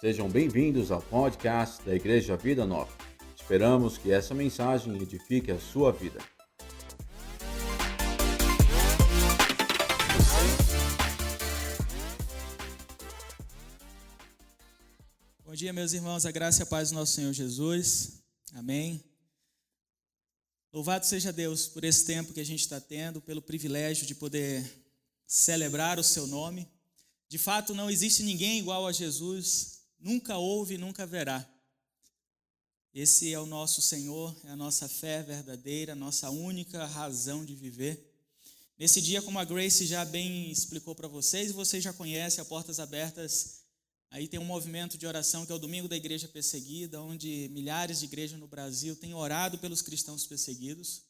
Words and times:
Sejam 0.00 0.30
bem-vindos 0.30 0.92
ao 0.92 1.02
podcast 1.02 1.82
da 1.84 1.92
Igreja 1.92 2.36
Vida 2.36 2.64
Nova. 2.64 2.96
Esperamos 3.34 3.98
que 3.98 4.12
essa 4.12 4.32
mensagem 4.32 4.94
edifique 4.94 5.50
a 5.50 5.58
sua 5.58 5.90
vida. 5.90 6.20
Bom 15.44 15.52
dia, 15.52 15.72
meus 15.72 15.92
irmãos, 15.92 16.24
a 16.24 16.30
graça 16.30 16.60
e 16.60 16.62
a 16.62 16.66
paz 16.66 16.90
do 16.90 16.94
nosso 16.94 17.14
Senhor 17.14 17.32
Jesus. 17.32 18.22
Amém. 18.54 19.02
Louvado 20.72 21.06
seja 21.06 21.32
Deus 21.32 21.66
por 21.66 21.82
esse 21.82 22.06
tempo 22.06 22.32
que 22.32 22.40
a 22.40 22.46
gente 22.46 22.60
está 22.60 22.80
tendo, 22.80 23.20
pelo 23.20 23.42
privilégio 23.42 24.06
de 24.06 24.14
poder 24.14 24.64
celebrar 25.26 25.98
o 25.98 26.04
seu 26.04 26.28
nome. 26.28 26.68
De 27.28 27.36
fato, 27.36 27.74
não 27.74 27.90
existe 27.90 28.22
ninguém 28.22 28.60
igual 28.60 28.86
a 28.86 28.92
Jesus 28.92 29.77
nunca 29.98 30.36
houve 30.36 30.74
e 30.74 30.78
nunca 30.78 31.02
haverá. 31.02 31.48
Esse 32.94 33.32
é 33.32 33.38
o 33.38 33.46
nosso 33.46 33.82
Senhor, 33.82 34.34
é 34.44 34.50
a 34.50 34.56
nossa 34.56 34.88
fé 34.88 35.22
verdadeira, 35.22 35.92
a 35.92 35.96
nossa 35.96 36.30
única 36.30 36.84
razão 36.86 37.44
de 37.44 37.54
viver. 37.54 38.04
Nesse 38.78 39.00
dia, 39.00 39.20
como 39.20 39.38
a 39.38 39.44
Grace 39.44 39.86
já 39.86 40.04
bem 40.04 40.50
explicou 40.50 40.94
para 40.94 41.08
vocês, 41.08 41.52
vocês 41.52 41.82
já 41.82 41.92
conhecem 41.92 42.40
a 42.40 42.44
Portas 42.44 42.80
Abertas, 42.80 43.62
aí 44.10 44.26
tem 44.26 44.40
um 44.40 44.44
movimento 44.44 44.96
de 44.96 45.06
oração 45.06 45.44
que 45.44 45.52
é 45.52 45.54
o 45.54 45.58
Domingo 45.58 45.88
da 45.88 45.96
Igreja 45.96 46.28
Perseguida, 46.28 47.00
onde 47.02 47.48
milhares 47.50 48.00
de 48.00 48.06
igrejas 48.06 48.38
no 48.38 48.48
Brasil 48.48 48.96
têm 48.96 49.14
orado 49.14 49.58
pelos 49.58 49.82
cristãos 49.82 50.26
perseguidos. 50.26 51.02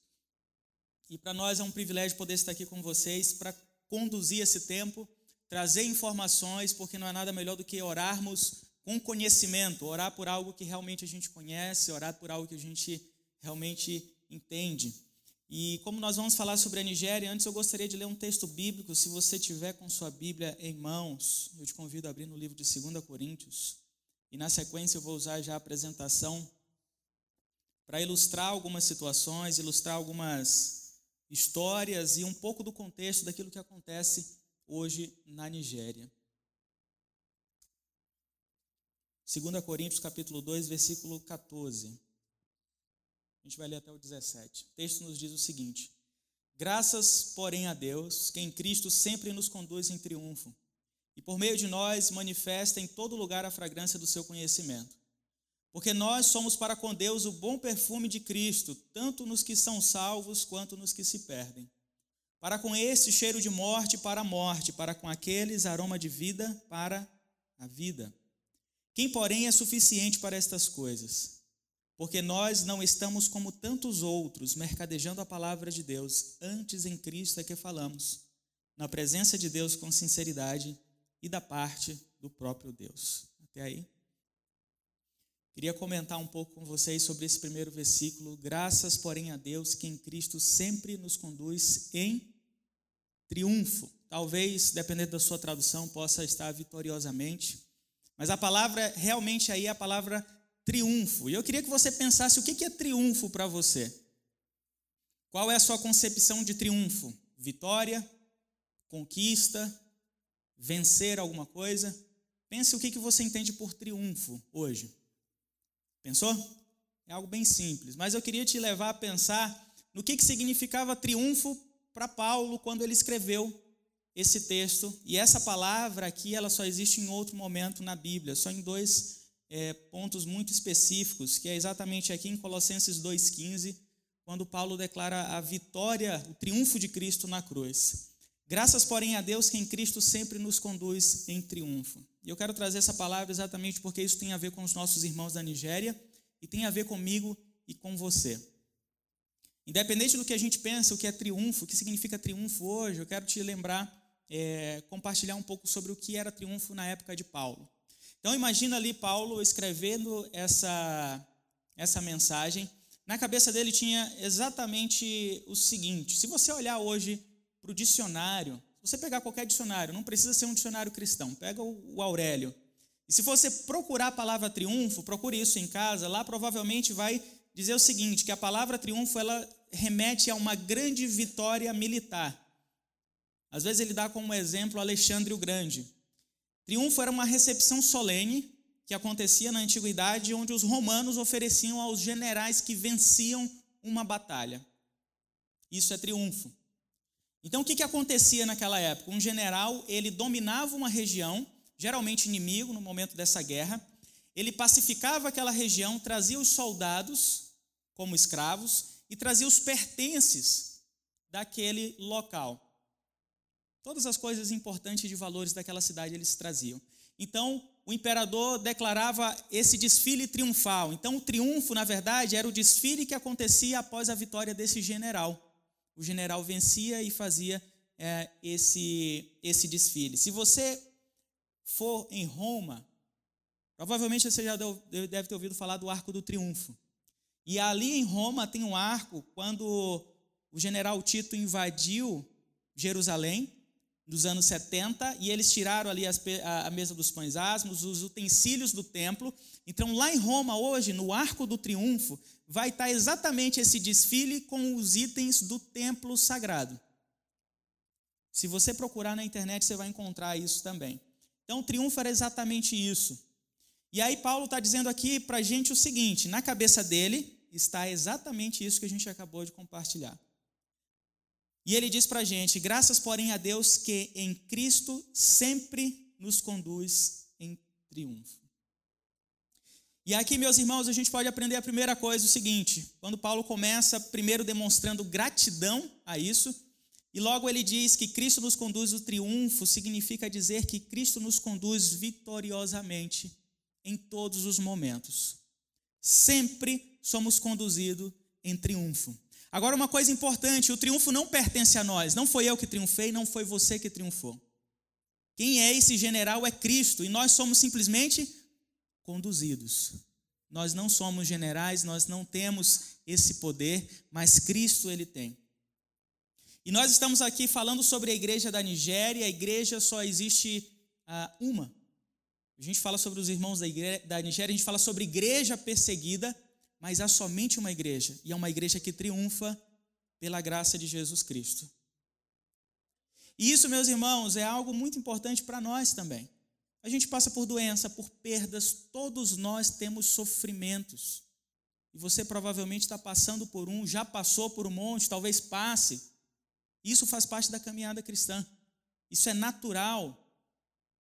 E 1.09 1.17
para 1.17 1.33
nós 1.33 1.61
é 1.61 1.63
um 1.63 1.71
privilégio 1.71 2.17
poder 2.17 2.35
estar 2.35 2.53
aqui 2.53 2.67
com 2.67 2.83
vocês 2.83 3.33
para 3.33 3.55
conduzir 3.87 4.41
esse 4.41 4.61
tempo, 4.63 5.09
trazer 5.49 5.85
informações, 5.85 6.73
porque 6.73 6.99
não 6.99 7.07
é 7.07 7.13
nada 7.13 7.33
melhor 7.33 7.57
do 7.57 7.65
que 7.65 7.81
orarmos 7.81 8.68
com 8.89 8.99
conhecimento, 8.99 9.85
orar 9.85 10.11
por 10.13 10.29
algo 10.29 10.55
que 10.55 10.65
realmente 10.65 11.05
a 11.05 11.07
gente 11.07 11.29
conhece, 11.29 11.93
orar 11.93 12.15
por 12.15 12.31
algo 12.31 12.49
que 12.49 12.55
a 12.55 12.59
gente 12.59 12.99
realmente 13.39 14.17
entende. 14.31 14.95
E 15.51 15.79
como 15.85 16.01
nós 16.01 16.17
vamos 16.17 16.35
falar 16.35 16.57
sobre 16.57 16.81
a 16.81 16.83
Nigéria, 16.83 17.31
antes 17.31 17.45
eu 17.45 17.53
gostaria 17.53 17.87
de 17.87 17.99
ler 17.99 18.07
um 18.07 18.15
texto 18.15 18.47
bíblico. 18.47 18.95
Se 18.95 19.11
você 19.11 19.39
tiver 19.39 19.75
com 19.75 19.91
sua 19.91 20.11
Bíblia 20.11 20.57
em 20.59 20.73
mãos, 20.73 21.51
eu 21.59 21.67
te 21.67 21.75
convido 21.75 22.09
a 22.09 22.11
abrir 22.11 22.25
no 22.25 22.35
livro 22.35 22.57
de 22.57 22.65
2 22.65 23.05
Coríntios. 23.05 23.77
E 24.33 24.39
na 24.39 24.49
sequência 24.49 24.97
eu 24.97 25.03
vou 25.03 25.15
usar 25.15 25.43
já 25.43 25.53
a 25.53 25.57
apresentação 25.59 26.51
para 27.87 28.01
ilustrar 28.01 28.47
algumas 28.47 28.85
situações, 28.85 29.59
ilustrar 29.59 29.97
algumas 29.97 30.95
histórias 31.29 32.17
e 32.17 32.25
um 32.25 32.33
pouco 32.33 32.63
do 32.63 32.73
contexto 32.73 33.27
daquilo 33.27 33.51
que 33.51 33.59
acontece 33.59 34.39
hoje 34.67 35.15
na 35.27 35.47
Nigéria. 35.47 36.11
2 39.31 39.63
Coríntios 39.63 40.01
capítulo 40.01 40.41
2, 40.41 40.69
versículo 40.69 41.21
14. 41.21 41.89
A 41.89 43.47
gente 43.47 43.59
vai 43.59 43.69
ler 43.69 43.77
até 43.77 43.93
o 43.93 43.99
17. 43.99 44.65
O 44.65 44.67
texto 44.75 45.05
nos 45.05 45.19
diz 45.19 45.31
o 45.33 45.37
seguinte: 45.37 45.93
Graças, 46.57 47.35
porém, 47.35 47.67
a 47.67 47.75
Deus, 47.75 48.31
que 48.31 48.41
em 48.41 48.51
Cristo 48.51 48.91
sempre 48.91 49.31
nos 49.35 49.47
conduz 49.47 49.91
em 49.91 49.99
triunfo, 49.99 50.57
e 51.15 51.21
por 51.21 51.39
meio 51.39 51.59
de 51.59 51.69
nós 51.69 52.11
manifesta 52.11 52.81
em 52.81 52.87
todo 52.87 53.17
lugar 53.17 53.45
a 53.45 53.51
fragrância 53.51 53.99
do 53.99 54.07
seu 54.07 54.25
conhecimento. 54.25 54.97
Porque 55.73 55.93
nós 55.93 56.25
somos 56.25 56.57
para 56.57 56.75
com 56.75 56.95
Deus 56.95 57.27
o 57.27 57.33
bom 57.33 57.59
perfume 57.59 58.09
de 58.09 58.21
Cristo, 58.21 58.75
tanto 58.95 59.27
nos 59.27 59.43
que 59.43 59.55
são 59.55 59.79
salvos 59.83 60.47
quanto 60.47 60.75
nos 60.75 60.95
que 60.95 61.05
se 61.05 61.21
perdem. 61.21 61.71
Para 62.41 62.59
com 62.59 62.75
esse 62.75 63.13
cheiro 63.13 63.43
de 63.43 63.51
morte 63.51 63.99
para 63.99 64.23
a 64.23 64.25
morte, 64.25 64.73
para 64.73 64.95
com 64.95 65.07
aqueles 65.07 65.67
aroma 65.67 65.99
de 65.99 66.09
vida 66.09 66.65
para 66.71 67.07
a 67.59 67.67
vida. 67.67 68.11
Quem, 68.99 69.09
porém, 69.09 69.47
é 69.47 69.53
suficiente 69.53 70.19
para 70.19 70.35
estas 70.35 70.69
coisas? 70.69 71.43
Porque 71.97 72.21
nós 72.21 72.65
não 72.65 72.83
estamos 72.83 73.29
como 73.29 73.53
tantos 73.53 74.03
outros, 74.03 74.57
mercadejando 74.57 75.21
a 75.21 75.25
palavra 75.25 75.71
de 75.71 75.85
Deus, 75.85 76.35
antes 76.41 76.85
em 76.85 76.97
Cristo 76.97 77.39
é 77.39 77.45
que 77.45 77.55
falamos, 77.55 78.23
na 78.77 78.89
presença 78.89 79.39
de 79.39 79.49
Deus 79.49 79.77
com 79.77 79.93
sinceridade 79.93 80.77
e 81.23 81.29
da 81.29 81.41
parte 81.41 81.97
do 82.19 82.29
próprio 82.29 82.73
Deus. 82.73 83.29
Até 83.45 83.63
aí? 83.63 83.89
Queria 85.55 85.73
comentar 85.73 86.19
um 86.19 86.27
pouco 86.27 86.55
com 86.55 86.65
vocês 86.65 87.05
sobre 87.05 87.25
esse 87.25 87.39
primeiro 87.39 87.71
versículo. 87.71 88.37
Graças, 88.37 88.97
porém, 88.97 89.31
a 89.31 89.37
Deus 89.37 89.77
que 89.77 89.87
em 89.87 89.97
Cristo 89.97 90.41
sempre 90.41 90.99
nos 90.99 91.17
conduz 91.17 91.89
em 91.95 92.35
triunfo. 93.29 93.89
Talvez, 94.09 94.73
dependendo 94.73 95.13
da 95.13 95.21
sua 95.21 95.39
tradução, 95.39 95.87
possa 95.87 96.25
estar 96.25 96.51
vitoriosamente. 96.51 97.68
Mas 98.19 98.31
a 98.31 98.37
palavra 98.37 98.93
realmente 98.97 99.53
aí 99.53 99.67
é 99.67 99.69
a 99.69 99.75
palavra 99.75 100.27
triunfo. 100.65 101.31
E 101.31 101.35
eu 101.35 101.43
queria 101.43 101.63
que 101.63 101.71
você 101.71 101.93
pensasse 101.93 102.41
o 102.41 102.43
que 102.43 102.65
é 102.65 102.69
triunfo 102.69 103.31
para 103.31 103.47
você. 103.47 104.05
Qual 105.31 105.51
é 105.51 105.55
a 105.55 105.61
sua 105.61 105.79
concepção 105.79 106.43
de 106.43 106.55
triunfo? 106.55 107.17
Vitória? 107.39 108.07
Conquista? 108.89 109.81
Vencer 110.59 111.21
alguma 111.21 111.47
coisa? 111.47 111.97
Pense 112.49 112.75
o 112.75 112.81
que 112.81 112.99
você 112.99 113.23
entende 113.23 113.53
por 113.53 113.73
triunfo 113.73 114.43
hoje. 114.53 114.93
Pensou? 116.03 116.35
É 117.07 117.13
algo 117.13 117.29
bem 117.29 117.45
simples. 117.45 117.95
Mas 117.95 118.15
eu 118.15 118.23
queria 118.23 118.45
te 118.45 118.59
levar 118.59 118.91
a 118.91 118.95
pensar 118.95 119.75
no 119.95 120.03
que 120.03 120.21
significava 120.21 120.97
triunfo 120.97 121.57
para 121.93 122.09
Paulo 122.09 122.59
quando 122.59 122.83
ele 122.83 122.93
escreveu 122.93 123.49
esse 124.19 124.41
texto. 124.41 124.93
E 125.05 125.17
essa 125.17 125.41
palavra 125.41 126.09
aqui, 126.09 126.35
ela 126.35 126.51
só 126.51 126.65
existe 126.65 127.01
em 127.01 127.09
outro 127.09 127.37
momento 127.37 127.85
na 127.85 127.95
Bíblia, 127.95 128.35
só 128.35 128.51
em 128.51 128.61
dois 128.61 129.21
é, 129.49 129.73
pontos 129.73 130.25
muito 130.25 130.53
específicos, 130.53 131.39
que 131.39 131.49
é 131.49 131.55
exatamente 131.55 132.13
aqui 132.13 132.29
em 132.29 132.37
Colossenses 132.37 133.01
2,15, 133.01 133.77
quando 134.25 134.45
Paulo 134.45 134.77
declara 134.77 135.37
a 135.37 135.41
vitória, 135.41 136.21
o 136.29 136.35
triunfo 136.35 136.81
de 136.81 136.89
Cristo 136.89 137.29
na 137.29 137.41
cruz. 137.41 138.09
Graças, 138.49 138.85
porém, 138.85 139.15
a 139.15 139.21
Deus 139.21 139.49
que 139.49 139.57
em 139.57 139.65
Cristo 139.65 140.01
sempre 140.01 140.39
nos 140.39 140.59
conduz 140.59 141.29
em 141.29 141.41
triunfo. 141.41 142.05
E 142.25 142.29
eu 142.29 142.37
quero 142.37 142.53
trazer 142.53 142.79
essa 142.79 142.93
palavra 142.93 143.31
exatamente 143.31 143.81
porque 143.81 144.03
isso 144.03 144.19
tem 144.19 144.33
a 144.33 144.37
ver 144.37 144.51
com 144.51 144.65
os 144.65 144.75
nossos 144.75 145.05
irmãos 145.05 145.35
da 145.35 145.43
Nigéria 145.45 145.99
e 146.43 146.47
tem 146.49 146.65
a 146.65 146.71
ver 146.71 146.87
comigo 146.87 147.39
e 147.69 147.75
com 147.75 147.97
você. 147.97 148.41
Independente 149.65 150.17
do 150.17 150.25
que 150.25 150.33
a 150.33 150.39
gente 150.39 150.59
pensa, 150.59 150.93
o 150.95 150.99
que 150.99 151.07
é 151.07 151.13
triunfo, 151.13 151.65
o 151.65 151.69
que 151.69 151.77
significa 151.77 152.19
triunfo 152.19 152.65
hoje, 152.65 152.99
eu 152.99 153.07
quero 153.07 153.25
te 153.25 153.41
lembrar 153.43 153.98
é, 154.31 154.83
compartilhar 154.89 155.37
um 155.37 155.43
pouco 155.43 155.67
sobre 155.67 155.93
o 155.93 155.97
que 155.97 156.17
era 156.17 156.33
triunfo 156.33 156.75
na 156.75 156.87
época 156.87 157.17
de 157.17 157.25
Paulo. 157.25 157.69
Então 158.21 158.35
imagina 158.35 158.77
ali 158.77 158.93
Paulo 158.93 159.41
escrevendo 159.41 160.29
essa, 160.33 161.27
essa 161.77 162.01
mensagem. 162.01 162.69
Na 163.07 163.17
cabeça 163.17 163.53
dele 163.53 163.73
tinha 163.73 164.13
exatamente 164.19 165.43
o 165.47 165.55
seguinte: 165.55 166.17
se 166.17 166.27
você 166.27 166.53
olhar 166.53 166.79
hoje 166.79 167.25
para 167.63 167.71
o 167.71 167.75
dicionário, 167.75 168.63
se 168.83 168.91
você 168.91 168.99
pegar 168.99 169.21
qualquer 169.21 169.47
dicionário, 169.47 169.95
não 169.95 170.03
precisa 170.03 170.35
ser 170.35 170.47
um 170.47 170.55
dicionário 170.55 170.93
cristão, 170.93 171.35
pega 171.35 171.63
o, 171.63 172.03
Aurélio. 172.03 172.55
E 173.09 173.13
se 173.13 173.23
você 173.23 173.51
procurar 173.51 174.09
a 174.09 174.13
palavra 174.13 174.51
triunfo, 174.51 175.03
procure 175.03 175.41
isso 175.41 175.59
em 175.59 175.67
casa, 175.67 176.07
lá 176.09 176.23
provavelmente 176.25 176.93
vai 176.93 177.23
dizer 177.55 177.75
o 177.75 177.79
seguinte, 177.79 178.25
que 178.25 178.31
a 178.31 178.37
palavra 178.37 178.79
triunfo 178.79 179.19
ela 179.19 179.49
remete 179.73 180.31
a 180.31 180.35
uma 180.35 180.55
grande 180.55 181.07
vitória 181.07 181.73
militar. 181.73 182.48
Às 183.51 183.65
vezes 183.65 183.81
ele 183.81 183.95
dá 183.95 184.09
como 184.09 184.35
exemplo 184.35 184.81
Alexandre 184.81 185.33
o 185.33 185.39
Grande. 185.39 185.87
Triunfo 186.65 187.01
era 187.01 187.11
uma 187.11 187.25
recepção 187.25 187.81
solene 187.81 188.55
que 188.85 188.95
acontecia 188.95 189.53
na 189.53 189.61
antiguidade, 189.61 190.33
onde 190.33 190.53
os 190.53 190.63
romanos 190.63 191.19
ofereciam 191.19 191.81
aos 191.81 192.01
generais 192.01 192.61
que 192.61 192.75
venciam 192.75 193.51
uma 193.83 194.03
batalha. 194.03 194.65
Isso 195.71 195.93
é 195.93 195.99
triunfo. 195.99 196.51
Então 197.45 197.61
o 197.61 197.65
que, 197.65 197.77
que 197.77 197.83
acontecia 197.83 198.47
naquela 198.47 198.79
época? 198.79 199.11
Um 199.11 199.21
general 199.21 199.85
ele 199.87 200.11
dominava 200.11 200.75
uma 200.75 200.89
região, 200.89 201.47
geralmente 201.77 202.27
inimigo 202.27 202.73
no 202.73 202.81
momento 202.81 203.17
dessa 203.17 203.43
guerra. 203.43 203.81
Ele 204.35 204.53
pacificava 204.53 205.29
aquela 205.29 205.51
região, 205.51 205.99
trazia 205.99 206.39
os 206.39 206.49
soldados 206.49 207.53
como 207.95 208.15
escravos 208.15 208.99
e 209.11 209.17
trazia 209.17 209.47
os 209.47 209.59
pertences 209.59 210.81
daquele 211.31 211.95
local. 211.99 212.68
Todas 213.89 214.05
as 214.05 214.19
coisas 214.19 214.51
importantes 214.51 215.09
de 215.09 215.17
valores 215.17 215.55
daquela 215.55 215.81
cidade 215.81 216.15
eles 216.15 216.35
traziam. 216.35 216.79
Então, 217.19 217.67
o 217.87 217.93
imperador 217.95 218.59
declarava 218.59 219.35
esse 219.51 219.79
desfile 219.79 220.29
triunfal. 220.29 220.93
Então, 220.93 221.17
o 221.17 221.21
triunfo, 221.23 221.75
na 221.75 221.85
verdade, 221.85 222.37
era 222.37 222.47
o 222.47 222.53
desfile 222.53 223.07
que 223.07 223.15
acontecia 223.15 223.79
após 223.79 224.11
a 224.11 224.15
vitória 224.15 224.53
desse 224.53 224.83
general. 224.83 225.43
O 225.97 226.03
general 226.03 226.45
vencia 226.45 227.03
e 227.03 227.11
fazia 227.11 227.63
é, 227.99 228.29
esse, 228.43 229.33
esse 229.43 229.67
desfile. 229.67 230.19
Se 230.19 230.31
você 230.31 230.79
for 231.65 232.07
em 232.11 232.27
Roma, 232.27 232.87
provavelmente 233.75 234.31
você 234.31 234.45
já 234.45 234.55
deve 234.55 235.29
ter 235.29 235.35
ouvido 235.35 235.55
falar 235.55 235.79
do 235.79 235.89
Arco 235.89 236.13
do 236.13 236.21
Triunfo. 236.21 236.77
E 237.47 237.59
ali 237.59 237.93
em 237.93 238.05
Roma 238.05 238.47
tem 238.47 238.63
um 238.65 238.77
arco, 238.77 239.23
quando 239.35 240.07
o 240.53 240.61
general 240.61 241.03
Tito 241.03 241.35
invadiu 241.35 242.31
Jerusalém, 242.77 243.58
dos 244.09 244.25
anos 244.25 244.47
70 244.47 245.19
e 245.21 245.31
eles 245.31 245.53
tiraram 245.53 245.91
ali 245.91 246.07
as, 246.07 246.21
a, 246.43 246.67
a, 246.67 246.71
mesa 246.71 246.95
dos 246.95 247.11
pães 247.11 247.37
asmos, 247.37 247.85
os 247.85 248.03
utensílios 248.03 248.73
do 248.73 248.83
templo. 248.83 249.33
Então, 249.67 249.95
lá 249.95 250.13
em 250.13 250.17
Roma, 250.17 250.57
hoje, 250.57 250.95
no 250.95 251.13
Arco 251.13 251.47
do 251.47 251.59
Triunfo, 251.59 252.19
vai 252.49 252.71
estar 252.71 252.91
exatamente 252.91 253.61
esse 253.61 253.79
desfile 253.79 254.41
com 254.41 254.75
os 254.75 254.97
itens 254.97 255.43
do 255.43 255.59
templo 255.59 256.17
sagrado. 256.17 256.81
Se 258.33 258.47
você 258.47 258.73
procurar 258.73 259.15
na 259.15 259.25
internet, 259.25 259.65
você 259.65 259.77
vai 259.77 259.89
encontrar 259.89 260.39
isso 260.39 260.63
também. 260.63 260.99
Então, 261.45 261.61
o 261.61 261.63
triunfo 261.63 262.01
era 262.01 262.09
exatamente 262.09 262.75
isso. 262.75 263.19
E 263.93 264.01
aí, 264.01 264.17
Paulo 264.17 264.47
está 264.47 264.59
dizendo 264.59 264.89
aqui 264.89 265.21
para 265.21 265.39
a 265.39 265.43
gente 265.43 265.73
o 265.73 265.77
seguinte: 265.77 266.29
na 266.29 266.41
cabeça 266.41 266.83
dele 266.83 267.39
está 267.53 267.91
exatamente 267.91 268.65
isso 268.65 268.81
que 268.81 268.87
a 268.87 268.89
gente 268.89 269.09
acabou 269.09 269.45
de 269.45 269.53
compartilhar. 269.53 270.19
E 271.69 271.77
ele 271.77 271.91
diz 271.91 272.07
para 272.07 272.21
a 272.21 272.25
gente: 272.25 272.59
graças, 272.59 272.99
porém, 272.99 273.31
a 273.31 273.37
Deus 273.37 273.77
que 273.77 274.11
em 274.15 274.35
Cristo 274.35 275.07
sempre 275.13 276.15
nos 276.19 276.41
conduz 276.41 277.27
em 277.39 277.59
triunfo. 277.91 278.41
E 280.07 280.15
aqui, 280.15 280.39
meus 280.39 280.57
irmãos, 280.57 280.89
a 280.89 280.95
gente 280.95 281.11
pode 281.11 281.29
aprender 281.29 281.57
a 281.57 281.61
primeira 281.61 281.95
coisa, 281.95 282.25
o 282.25 282.29
seguinte: 282.29 282.95
quando 283.03 283.19
Paulo 283.19 283.45
começa, 283.45 284.01
primeiro 284.01 284.43
demonstrando 284.43 285.05
gratidão 285.05 285.91
a 286.07 286.17
isso, 286.17 286.55
e 287.13 287.21
logo 287.21 287.47
ele 287.51 287.63
diz 287.63 287.97
que 287.97 288.09
Cristo 288.09 288.41
nos 288.41 288.57
conduz 288.57 288.95
o 288.95 289.01
triunfo, 289.01 289.67
significa 289.67 290.31
dizer 290.31 290.65
que 290.65 290.81
Cristo 290.81 291.21
nos 291.21 291.39
conduz 291.39 291.93
vitoriosamente 291.93 293.37
em 293.85 293.95
todos 293.95 294.47
os 294.47 294.59
momentos. 294.59 295.37
Sempre 296.01 296.99
somos 297.03 297.39
conduzidos 297.39 298.11
em 298.43 298.57
triunfo. 298.57 299.15
Agora, 299.51 299.75
uma 299.75 299.89
coisa 299.89 300.11
importante: 300.11 300.73
o 300.73 300.77
triunfo 300.77 301.11
não 301.11 301.27
pertence 301.27 301.79
a 301.79 301.85
nós. 301.85 302.15
Não 302.15 302.27
foi 302.27 302.47
eu 302.47 302.57
que 302.57 302.67
triunfei, 302.67 303.13
não 303.13 303.27
foi 303.27 303.45
você 303.45 303.79
que 303.79 303.91
triunfou. 303.91 304.41
Quem 305.37 305.63
é 305.63 305.73
esse 305.73 305.97
general 305.97 306.45
é 306.47 306.51
Cristo 306.51 307.05
e 307.05 307.09
nós 307.09 307.33
somos 307.33 307.59
simplesmente 307.59 308.29
conduzidos. 309.05 309.95
Nós 310.51 310.75
não 310.75 310.89
somos 310.89 311.29
generais, 311.29 311.85
nós 311.85 312.07
não 312.07 312.25
temos 312.25 312.99
esse 313.07 313.35
poder, 313.35 314.07
mas 314.11 314.39
Cristo 314.39 314.91
ele 314.91 315.07
tem. 315.07 315.39
E 316.65 316.73
nós 316.73 316.91
estamos 316.91 317.23
aqui 317.23 317.47
falando 317.47 317.83
sobre 317.83 318.11
a 318.11 318.15
igreja 318.15 318.51
da 318.51 318.63
Nigéria, 318.63 319.25
a 319.25 319.29
igreja 319.29 319.79
só 319.81 320.03
existe 320.03 320.71
uh, 321.07 321.47
uma. 321.49 321.73
A 322.59 322.63
gente 322.63 322.81
fala 322.81 322.99
sobre 322.99 323.21
os 323.21 323.29
irmãos 323.29 323.61
da, 323.61 323.69
igreja, 323.69 324.03
da 324.07 324.21
Nigéria, 324.21 324.53
a 324.53 324.57
gente 324.57 324.65
fala 324.65 324.79
sobre 324.79 325.05
igreja 325.05 325.57
perseguida, 325.57 326.37
mas 326.81 327.01
há 327.01 327.09
somente 327.09 327.59
uma 327.59 327.73
igreja, 327.73 328.19
e 328.25 328.33
é 328.33 328.37
uma 328.37 328.51
igreja 328.51 328.79
que 328.79 328.93
triunfa 328.93 329.61
pela 330.21 330.41
graça 330.41 330.79
de 330.79 330.87
Jesus 330.87 331.23
Cristo. 331.23 331.71
E 333.39 333.53
isso, 333.53 333.69
meus 333.69 333.89
irmãos, 333.89 334.37
é 334.37 334.43
algo 334.43 334.75
muito 334.75 334.99
importante 334.99 335.45
para 335.45 335.61
nós 335.61 335.93
também. 335.93 336.29
A 336.83 336.89
gente 336.89 337.07
passa 337.09 337.31
por 337.31 337.47
doença, 337.47 337.89
por 337.89 338.09
perdas, 338.11 338.73
todos 338.93 339.37
nós 339.37 339.71
temos 339.71 340.07
sofrimentos. 340.07 341.23
E 341.95 341.99
você 341.99 342.25
provavelmente 342.25 342.83
está 342.83 342.99
passando 342.99 343.47
por 343.47 343.69
um, 343.69 343.87
já 343.87 344.05
passou 344.05 344.51
por 344.51 344.67
um 344.67 344.71
monte, 344.71 345.09
talvez 345.09 345.41
passe. 345.41 346.13
Isso 346.83 347.07
faz 347.07 347.27
parte 347.27 347.51
da 347.51 347.61
caminhada 347.61 348.03
cristã. 348.03 348.45
Isso 349.11 349.29
é 349.29 349.35
natural 349.35 350.25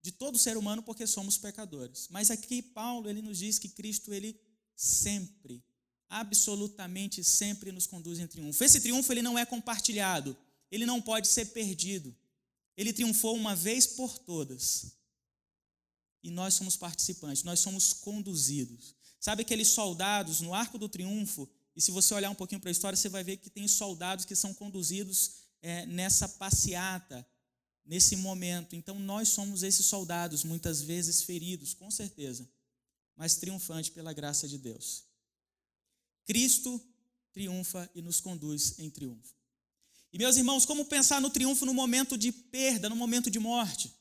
de 0.02 0.12
todo 0.12 0.38
ser 0.38 0.58
humano 0.58 0.82
porque 0.84 1.06
somos 1.06 1.38
pecadores. 1.38 2.08
Mas 2.10 2.32
aqui 2.32 2.62
Paulo 2.62 3.10
ele 3.10 3.22
nos 3.22 3.40
diz 3.40 3.60
que 3.60 3.70
Cristo 3.70 4.14
ele 4.14 4.40
sempre 4.76 5.64
absolutamente 6.10 7.24
sempre 7.24 7.72
nos 7.72 7.88
conduz 7.88 8.20
em 8.20 8.28
triunfo. 8.28 8.64
Esse 8.64 8.80
triunfo 8.80 9.12
ele 9.12 9.22
não 9.22 9.38
é 9.38 9.46
compartilhado, 9.46 10.38
ele 10.72 10.86
não 10.86 11.02
pode 11.02 11.28
ser 11.28 11.46
perdido. 11.48 12.16
Ele 12.76 12.94
triunfou 12.94 13.36
uma 13.36 13.56
vez 13.56 13.88
por 13.88 14.18
todas. 14.20 14.98
E 16.24 16.30
nós 16.30 16.54
somos 16.54 16.78
participantes, 16.78 17.44
nós 17.44 17.60
somos 17.60 17.94
conduzidos. 17.94 18.96
Sabe 19.20 19.42
aqueles 19.42 19.70
soldados 19.70 20.42
no 20.42 20.54
arco 20.54 20.78
do 20.78 20.88
triunfo? 20.88 21.50
E 21.76 21.82
se 21.82 21.92
você 21.92 22.14
olhar 22.14 22.30
um 22.30 22.36
pouquinho 22.36 22.62
para 22.62 22.70
a 22.70 22.72
história, 22.72 22.96
você 22.96 23.10
vai 23.10 23.24
ver 23.24 23.38
que 23.38 23.50
tem 23.50 23.68
soldados 23.68 24.26
que 24.26 24.36
são 24.36 24.54
conduzidos 24.54 25.48
é, 25.62 25.86
nessa 25.86 26.30
passeata, 26.30 27.26
nesse 27.86 28.16
momento. 28.16 28.76
Então 28.76 29.00
nós 29.00 29.30
somos 29.30 29.64
esses 29.64 29.86
soldados, 29.86 30.44
muitas 30.44 30.82
vezes 30.82 31.24
feridos, 31.24 31.74
com 31.74 31.90
certeza, 31.90 32.48
mas 33.16 33.36
triunfante 33.38 33.92
pela 33.92 34.14
graça 34.14 34.48
de 34.48 34.58
Deus. 34.58 35.07
Cristo 36.28 36.80
triunfa 37.32 37.90
e 37.96 38.02
nos 38.02 38.20
conduz 38.20 38.78
em 38.78 38.90
triunfo. 38.90 39.34
E 40.12 40.18
meus 40.18 40.36
irmãos, 40.36 40.66
como 40.66 40.86
pensar 40.86 41.22
no 41.22 41.30
triunfo 41.30 41.66
no 41.66 41.74
momento 41.74 42.18
de 42.18 42.32
perda, 42.32 42.90
no 42.90 42.96
momento 42.96 43.32
de 43.32 43.40
morte? 43.40 43.94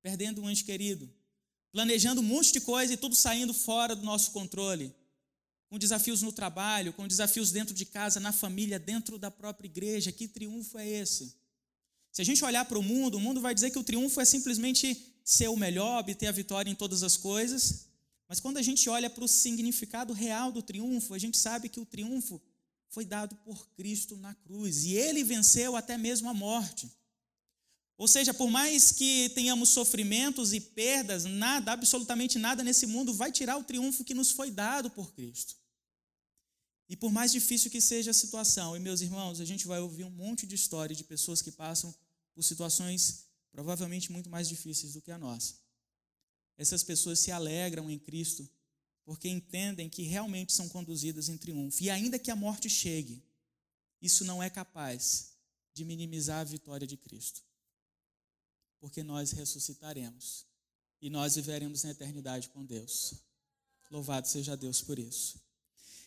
Perdendo 0.00 0.40
um 0.40 0.48
ente 0.48 0.64
querido, 0.64 1.12
planejando 1.72 2.20
um 2.20 2.24
monte 2.24 2.52
de 2.52 2.60
coisa 2.60 2.92
e 2.92 2.96
tudo 2.96 3.16
saindo 3.16 3.52
fora 3.52 3.96
do 3.96 4.04
nosso 4.04 4.30
controle, 4.30 4.94
com 5.68 5.78
desafios 5.78 6.22
no 6.22 6.32
trabalho, 6.32 6.92
com 6.92 7.08
desafios 7.08 7.50
dentro 7.50 7.74
de 7.74 7.84
casa, 7.84 8.20
na 8.20 8.32
família, 8.32 8.78
dentro 8.78 9.18
da 9.18 9.30
própria 9.30 9.66
igreja. 9.66 10.12
Que 10.12 10.28
triunfo 10.28 10.78
é 10.78 10.86
esse? 10.86 11.34
Se 12.12 12.22
a 12.22 12.24
gente 12.24 12.44
olhar 12.44 12.64
para 12.64 12.78
o 12.78 12.82
mundo, 12.82 13.16
o 13.16 13.20
mundo 13.20 13.40
vai 13.40 13.54
dizer 13.54 13.70
que 13.70 13.78
o 13.78 13.84
triunfo 13.84 14.20
é 14.20 14.24
simplesmente 14.24 14.96
ser 15.24 15.48
o 15.48 15.56
melhor, 15.56 16.00
obter 16.00 16.28
a 16.28 16.32
vitória 16.32 16.70
em 16.70 16.74
todas 16.74 17.02
as 17.02 17.16
coisas. 17.16 17.85
Mas 18.28 18.40
quando 18.40 18.56
a 18.56 18.62
gente 18.62 18.88
olha 18.88 19.08
para 19.08 19.24
o 19.24 19.28
significado 19.28 20.12
real 20.12 20.50
do 20.50 20.62
triunfo, 20.62 21.14
a 21.14 21.18
gente 21.18 21.36
sabe 21.36 21.68
que 21.68 21.80
o 21.80 21.86
triunfo 21.86 22.42
foi 22.88 23.04
dado 23.04 23.36
por 23.36 23.68
Cristo 23.70 24.16
na 24.16 24.34
cruz 24.34 24.84
e 24.84 24.94
ele 24.94 25.22
venceu 25.22 25.76
até 25.76 25.96
mesmo 25.96 26.28
a 26.28 26.34
morte. 26.34 26.90
Ou 27.98 28.06
seja, 28.06 28.34
por 28.34 28.50
mais 28.50 28.92
que 28.92 29.30
tenhamos 29.30 29.70
sofrimentos 29.70 30.52
e 30.52 30.60
perdas, 30.60 31.24
nada, 31.24 31.72
absolutamente 31.72 32.38
nada 32.38 32.62
nesse 32.62 32.86
mundo 32.86 33.14
vai 33.14 33.32
tirar 33.32 33.56
o 33.56 33.64
triunfo 33.64 34.04
que 34.04 34.12
nos 34.12 34.30
foi 34.30 34.50
dado 34.50 34.90
por 34.90 35.14
Cristo. 35.14 35.56
E 36.88 36.96
por 36.96 37.10
mais 37.10 37.32
difícil 37.32 37.70
que 37.70 37.80
seja 37.80 38.10
a 38.10 38.14
situação, 38.14 38.76
e 38.76 38.80
meus 38.80 39.00
irmãos, 39.00 39.40
a 39.40 39.44
gente 39.44 39.66
vai 39.66 39.80
ouvir 39.80 40.04
um 40.04 40.10
monte 40.10 40.46
de 40.46 40.54
história 40.54 40.94
de 40.94 41.04
pessoas 41.04 41.42
que 41.42 41.50
passam 41.50 41.94
por 42.34 42.42
situações 42.42 43.24
provavelmente 43.50 44.12
muito 44.12 44.28
mais 44.28 44.48
difíceis 44.48 44.92
do 44.92 45.00
que 45.00 45.10
a 45.10 45.18
nossa. 45.18 45.54
Essas 46.56 46.82
pessoas 46.82 47.18
se 47.18 47.30
alegram 47.30 47.90
em 47.90 47.98
Cristo 47.98 48.48
porque 49.04 49.28
entendem 49.28 49.88
que 49.88 50.02
realmente 50.02 50.52
são 50.52 50.68
conduzidas 50.68 51.28
em 51.28 51.36
triunfo. 51.36 51.82
E 51.82 51.88
ainda 51.88 52.18
que 52.18 52.30
a 52.30 52.36
morte 52.36 52.68
chegue, 52.68 53.22
isso 54.02 54.24
não 54.24 54.42
é 54.42 54.50
capaz 54.50 55.36
de 55.72 55.84
minimizar 55.84 56.40
a 56.40 56.44
vitória 56.44 56.86
de 56.86 56.96
Cristo. 56.96 57.40
Porque 58.80 59.02
nós 59.02 59.30
ressuscitaremos 59.30 60.44
e 61.00 61.08
nós 61.08 61.36
viveremos 61.36 61.84
na 61.84 61.90
eternidade 61.90 62.48
com 62.48 62.64
Deus. 62.64 63.14
Louvado 63.90 64.26
seja 64.26 64.56
Deus 64.56 64.82
por 64.82 64.98
isso. 64.98 65.40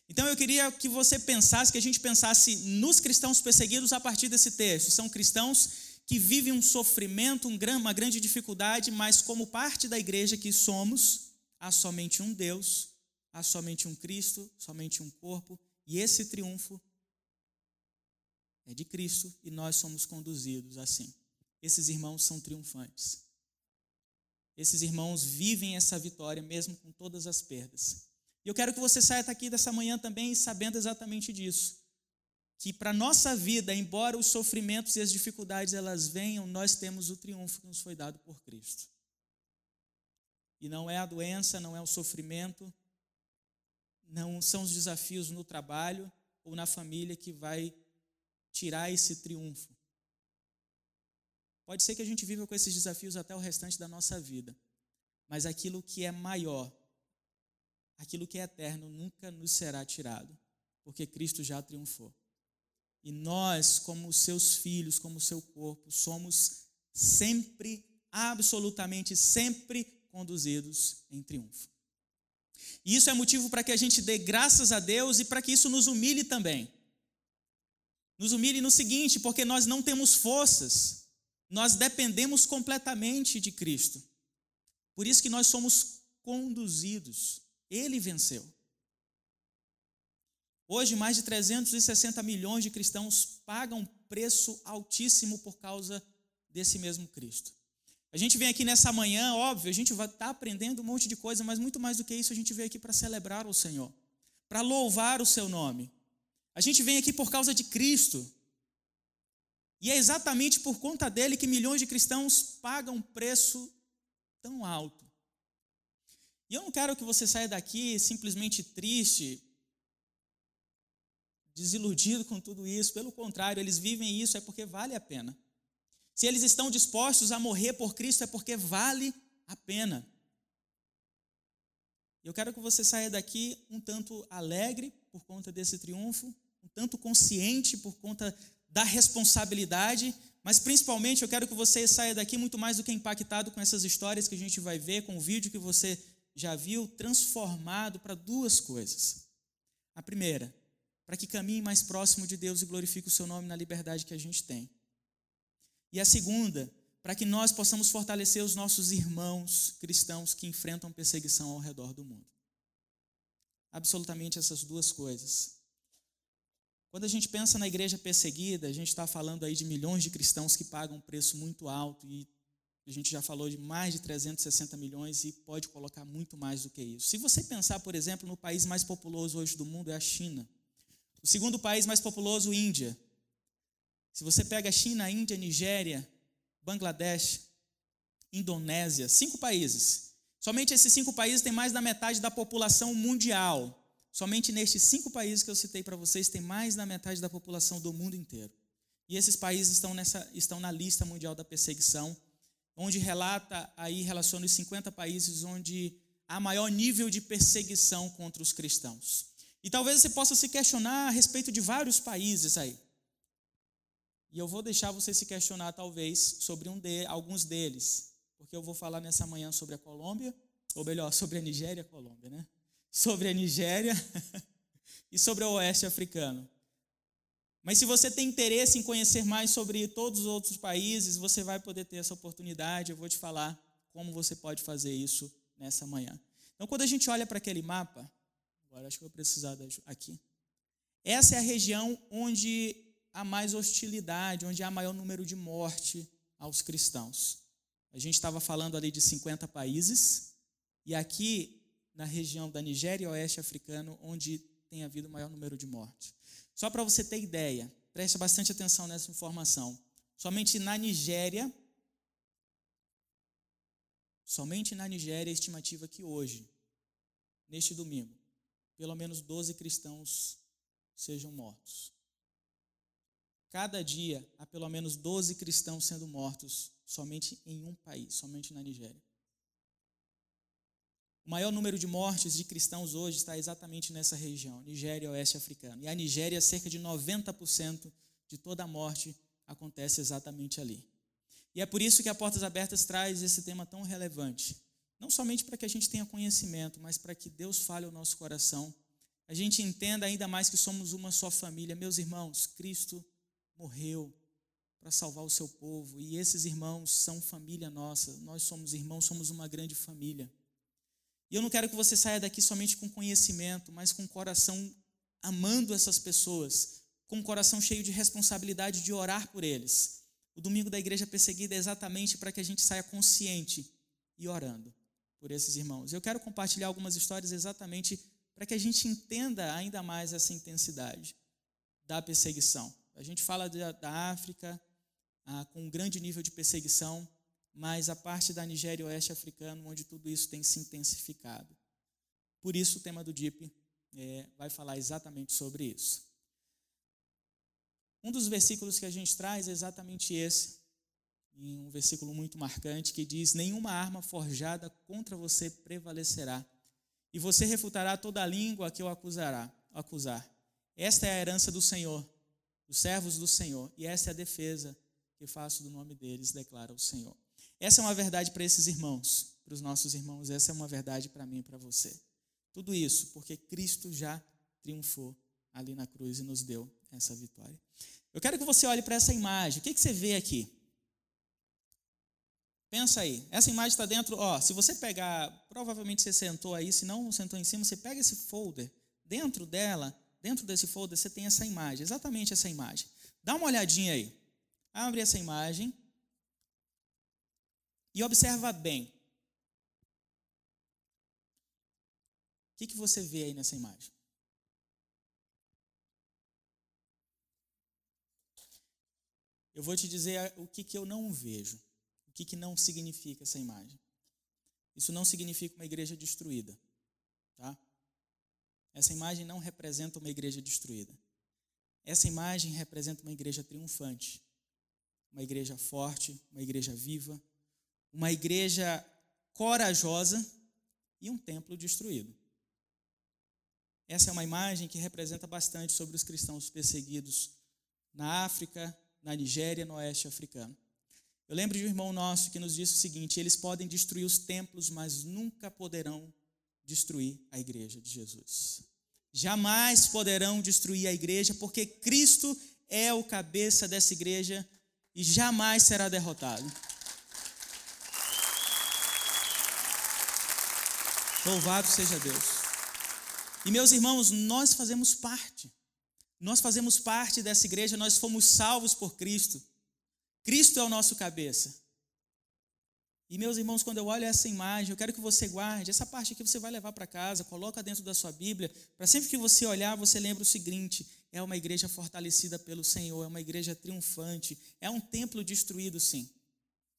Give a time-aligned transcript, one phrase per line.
[0.10, 4.27] Então eu queria que você pensasse, que a gente pensasse nos cristãos perseguidos a partir
[4.27, 4.91] desse texto.
[4.91, 5.70] São cristãos
[6.10, 11.72] que vivem um sofrimento, uma grande dificuldade, mas como parte da igreja que somos, há
[11.72, 12.89] somente um Deus,
[13.32, 16.82] há somente um Cristo, somente um corpo, e esse triunfo
[18.66, 21.13] é de Cristo e nós somos conduzidos assim.
[21.62, 23.22] Esses irmãos são triunfantes.
[24.58, 28.08] Esses irmãos vivem essa vitória mesmo com todas as perdas.
[28.44, 31.78] E eu quero que você saia daqui dessa manhã também sabendo exatamente disso
[32.60, 37.16] que para nossa vida, embora os sofrimentos e as dificuldades elas venham, nós temos o
[37.16, 38.92] triunfo que nos foi dado por Cristo.
[40.60, 42.72] E não é a doença, não é o sofrimento,
[44.10, 46.12] não são os desafios no trabalho
[46.44, 47.74] ou na família que vai
[48.51, 49.74] tirar esse triunfo.
[51.63, 54.54] Pode ser que a gente viva com esses desafios até o restante da nossa vida,
[55.30, 56.70] mas aquilo que é maior,
[57.98, 60.38] aquilo que é eterno, nunca nos será tirado,
[60.84, 62.13] porque Cristo já triunfou.
[63.03, 66.63] E nós, como seus filhos, como seu corpo, somos
[66.94, 71.70] sempre, absolutamente sempre conduzidos em triunfo.
[72.84, 75.51] E isso é motivo para que a gente dê graças a Deus e para que
[75.51, 76.72] isso nos humilhe também.
[78.18, 81.00] Nos humilhe no seguinte, porque nós não temos forças
[81.50, 84.01] nós dependemos completamente de Cristo.
[84.94, 87.41] Por isso que nós somos conduzidos.
[87.70, 88.46] Ele venceu.
[90.72, 96.00] Hoje, mais de 360 milhões de cristãos pagam preço altíssimo por causa
[96.52, 97.52] desse mesmo Cristo.
[98.12, 101.08] A gente vem aqui nessa manhã, óbvio, a gente vai estar tá aprendendo um monte
[101.08, 103.54] de coisa, mas muito mais do que isso, a gente veio aqui para celebrar o
[103.54, 103.92] Senhor,
[104.48, 105.92] para louvar o seu nome.
[106.54, 108.32] A gente vem aqui por causa de Cristo.
[109.82, 113.74] E é exatamente por conta dele que milhões de cristãos pagam um preço
[114.40, 115.04] tão alto.
[116.48, 119.49] E eu não quero que você saia daqui simplesmente triste,
[121.60, 122.94] desiludido com tudo isso.
[122.94, 125.38] Pelo contrário, eles vivem isso é porque vale a pena.
[126.16, 129.13] Se eles estão dispostos a morrer por Cristo, é porque vale
[129.48, 130.06] a pena.
[132.24, 136.28] Eu quero que você saia daqui um tanto alegre por conta desse triunfo,
[136.63, 138.36] um tanto consciente por conta
[138.70, 140.13] da responsabilidade,
[140.44, 143.84] mas principalmente eu quero que você saia daqui muito mais do que impactado com essas
[143.84, 145.98] histórias que a gente vai ver, com o vídeo que você
[146.36, 149.28] já viu, transformado para duas coisas.
[149.96, 150.54] A primeira,
[151.10, 154.13] para que caminhe mais próximo de Deus e glorifique o seu nome na liberdade que
[154.13, 154.70] a gente tem.
[155.92, 161.50] E a segunda, para que nós possamos fortalecer os nossos irmãos cristãos que enfrentam perseguição
[161.50, 162.28] ao redor do mundo.
[163.72, 165.56] Absolutamente essas duas coisas.
[166.92, 170.12] Quando a gente pensa na igreja perseguida, a gente está falando aí de milhões de
[170.12, 172.30] cristãos que pagam um preço muito alto e
[172.86, 176.70] a gente já falou de mais de 360 milhões e pode colocar muito mais do
[176.70, 177.08] que isso.
[177.08, 180.48] Se você pensar, por exemplo, no país mais populoso hoje do mundo é a China.
[181.22, 182.98] O segundo país mais populoso, Índia.
[184.14, 186.08] Se você pega China, Índia, Nigéria,
[186.62, 187.42] Bangladesh,
[188.32, 190.12] Indonésia, cinco países.
[190.40, 193.76] Somente esses cinco países têm mais da metade da população mundial.
[194.12, 197.80] Somente nestes cinco países que eu citei para vocês tem mais da metade da população
[197.80, 198.52] do mundo inteiro.
[199.08, 202.16] E esses países estão, nessa, estão na lista mundial da perseguição,
[202.76, 205.98] onde relata aí relaciona os 50 países onde
[206.28, 209.28] há maior nível de perseguição contra os cristãos.
[209.63, 212.80] E talvez você possa se questionar a respeito de vários países aí.
[214.32, 218.62] E eu vou deixar você se questionar, talvez, sobre um de, alguns deles, porque eu
[218.62, 220.34] vou falar nessa manhã sobre a Colômbia,
[220.75, 222.48] ou melhor, sobre a Nigéria Colômbia, né?
[222.92, 223.94] Sobre a Nigéria
[225.12, 226.48] e sobre o Oeste Africano.
[227.63, 231.60] Mas se você tem interesse em conhecer mais sobre todos os outros países, você vai
[231.60, 232.92] poder ter essa oportunidade.
[232.92, 233.60] Eu vou te falar
[233.92, 236.18] como você pode fazer isso nessa manhã.
[236.56, 238.10] Então, quando a gente olha para aquele mapa,
[238.70, 240.20] agora acho que vou precisar aqui.
[241.04, 242.76] Essa é a região onde
[243.14, 247.44] há mais hostilidade, onde há maior número de morte aos cristãos.
[247.92, 250.36] A gente estava falando ali de 50 países,
[250.86, 251.62] e aqui
[251.96, 256.14] na região da Nigéria e Oeste Africano, onde tem havido o maior número de mortes.
[256.54, 259.78] Só para você ter ideia, preste bastante atenção nessa informação.
[260.16, 261.52] Somente na Nigéria,
[264.26, 266.48] somente na Nigéria, a estimativa que hoje,
[267.48, 268.19] neste domingo,
[268.79, 270.39] pelo menos 12 cristãos
[270.95, 271.91] sejam mortos.
[273.50, 278.63] Cada dia há pelo menos 12 cristãos sendo mortos somente em um país, somente na
[278.63, 279.03] Nigéria.
[281.25, 285.83] O maior número de mortes de cristãos hoje está exatamente nessa região, Nigéria Oeste Africano.
[285.83, 287.91] E a Nigéria, cerca de 90%
[288.29, 289.13] de toda a morte
[289.45, 290.88] acontece exatamente ali.
[291.53, 294.69] E é por isso que a Portas Abertas traz esse tema tão relevante.
[295.00, 298.18] Não somente para que a gente tenha conhecimento, mas para que Deus fale ao nosso
[298.18, 298.74] coração.
[299.27, 301.75] A gente entenda ainda mais que somos uma só família.
[301.75, 303.03] Meus irmãos, Cristo
[303.58, 304.13] morreu
[304.79, 306.01] para salvar o seu povo.
[306.01, 308.18] E esses irmãos são família nossa.
[308.18, 310.29] Nós somos irmãos, somos uma grande família.
[311.32, 314.75] E eu não quero que você saia daqui somente com conhecimento, mas com o coração
[315.22, 320.01] amando essas pessoas, com o coração cheio de responsabilidade de orar por eles.
[320.36, 323.72] O domingo da igreja perseguida é exatamente para que a gente saia consciente
[324.18, 324.74] e orando
[325.20, 325.94] por esses irmãos.
[325.94, 328.00] Eu quero compartilhar algumas histórias exatamente
[328.36, 331.16] para que a gente entenda ainda mais essa intensidade
[331.86, 332.74] da perseguição.
[332.96, 334.60] A gente fala da, da África
[335.26, 337.08] ah, com um grande nível de perseguição,
[337.54, 341.56] mas a parte da Nigéria Oeste Africano, onde tudo isso tem se intensificado.
[342.42, 343.52] Por isso, o tema do DIP
[343.96, 346.08] é, vai falar exatamente sobre isso.
[348.04, 350.59] Um dos versículos que a gente traz é exatamente esse,
[351.41, 356.46] um versículo muito marcante que diz: Nenhuma arma forjada contra você prevalecerá,
[357.13, 360.27] e você refutará toda a língua que eu acusará, acusar.
[360.75, 362.08] Esta é a herança do Senhor,
[362.67, 364.77] os servos do Senhor, e essa é a defesa
[365.17, 367.15] que faço do nome deles, declara o Senhor.
[367.60, 371.10] Essa é uma verdade para esses irmãos, para os nossos irmãos, essa é uma verdade
[371.10, 372.00] para mim e para você.
[372.53, 374.22] Tudo isso porque Cristo já
[374.62, 375.15] triunfou
[375.53, 377.60] ali na cruz e nos deu essa vitória.
[378.13, 379.60] Eu quero que você olhe para essa imagem.
[379.60, 380.59] O que, que você vê aqui?
[382.70, 386.86] Pensa aí, essa imagem está dentro, ó, se você pegar, provavelmente você sentou aí, se
[386.86, 388.72] não sentou em cima, você pega esse folder,
[389.04, 392.88] dentro dela, dentro desse folder você tem essa imagem, exatamente essa imagem.
[393.24, 394.16] Dá uma olhadinha aí.
[394.72, 395.74] Abre essa imagem
[397.94, 398.94] e observa bem.
[402.54, 403.92] O que, que você vê aí nessa imagem?
[409.56, 411.60] Eu vou te dizer o que, que eu não vejo.
[412.20, 413.80] Que, que não significa essa imagem?
[414.76, 416.54] Isso não significa uma igreja destruída.
[417.38, 417.58] Tá?
[418.74, 420.94] Essa imagem não representa uma igreja destruída.
[421.86, 424.22] Essa imagem representa uma igreja triunfante,
[425.14, 427.18] uma igreja forte, uma igreja viva,
[427.94, 428.86] uma igreja
[429.32, 430.20] corajosa
[431.00, 432.14] e um templo destruído.
[433.88, 437.32] Essa é uma imagem que representa bastante sobre os cristãos perseguidos
[437.94, 440.54] na África, na Nigéria, no oeste africano.
[441.29, 444.17] Eu lembro de um irmão nosso que nos disse o seguinte: eles podem destruir os
[444.17, 446.12] templos, mas nunca poderão
[446.65, 448.63] destruir a igreja de Jesus.
[449.13, 452.36] Jamais poderão destruir a igreja, porque Cristo
[452.67, 454.48] é o cabeça dessa igreja
[454.95, 456.51] e jamais será derrotado.
[461.27, 462.24] Louvado seja Deus.
[463.45, 465.51] E meus irmãos, nós fazemos parte.
[466.19, 469.41] Nós fazemos parte dessa igreja, nós fomos salvos por Cristo.
[470.24, 471.60] Cristo é o nosso cabeça.
[473.10, 476.14] E meus irmãos, quando eu olho essa imagem, eu quero que você guarde essa parte
[476.14, 479.48] aqui você vai levar para casa, coloca dentro da sua Bíblia, para sempre que você
[479.48, 484.38] olhar, você lembre o seguinte: é uma igreja fortalecida pelo Senhor, é uma igreja triunfante,
[484.62, 486.08] é um templo destruído, sim,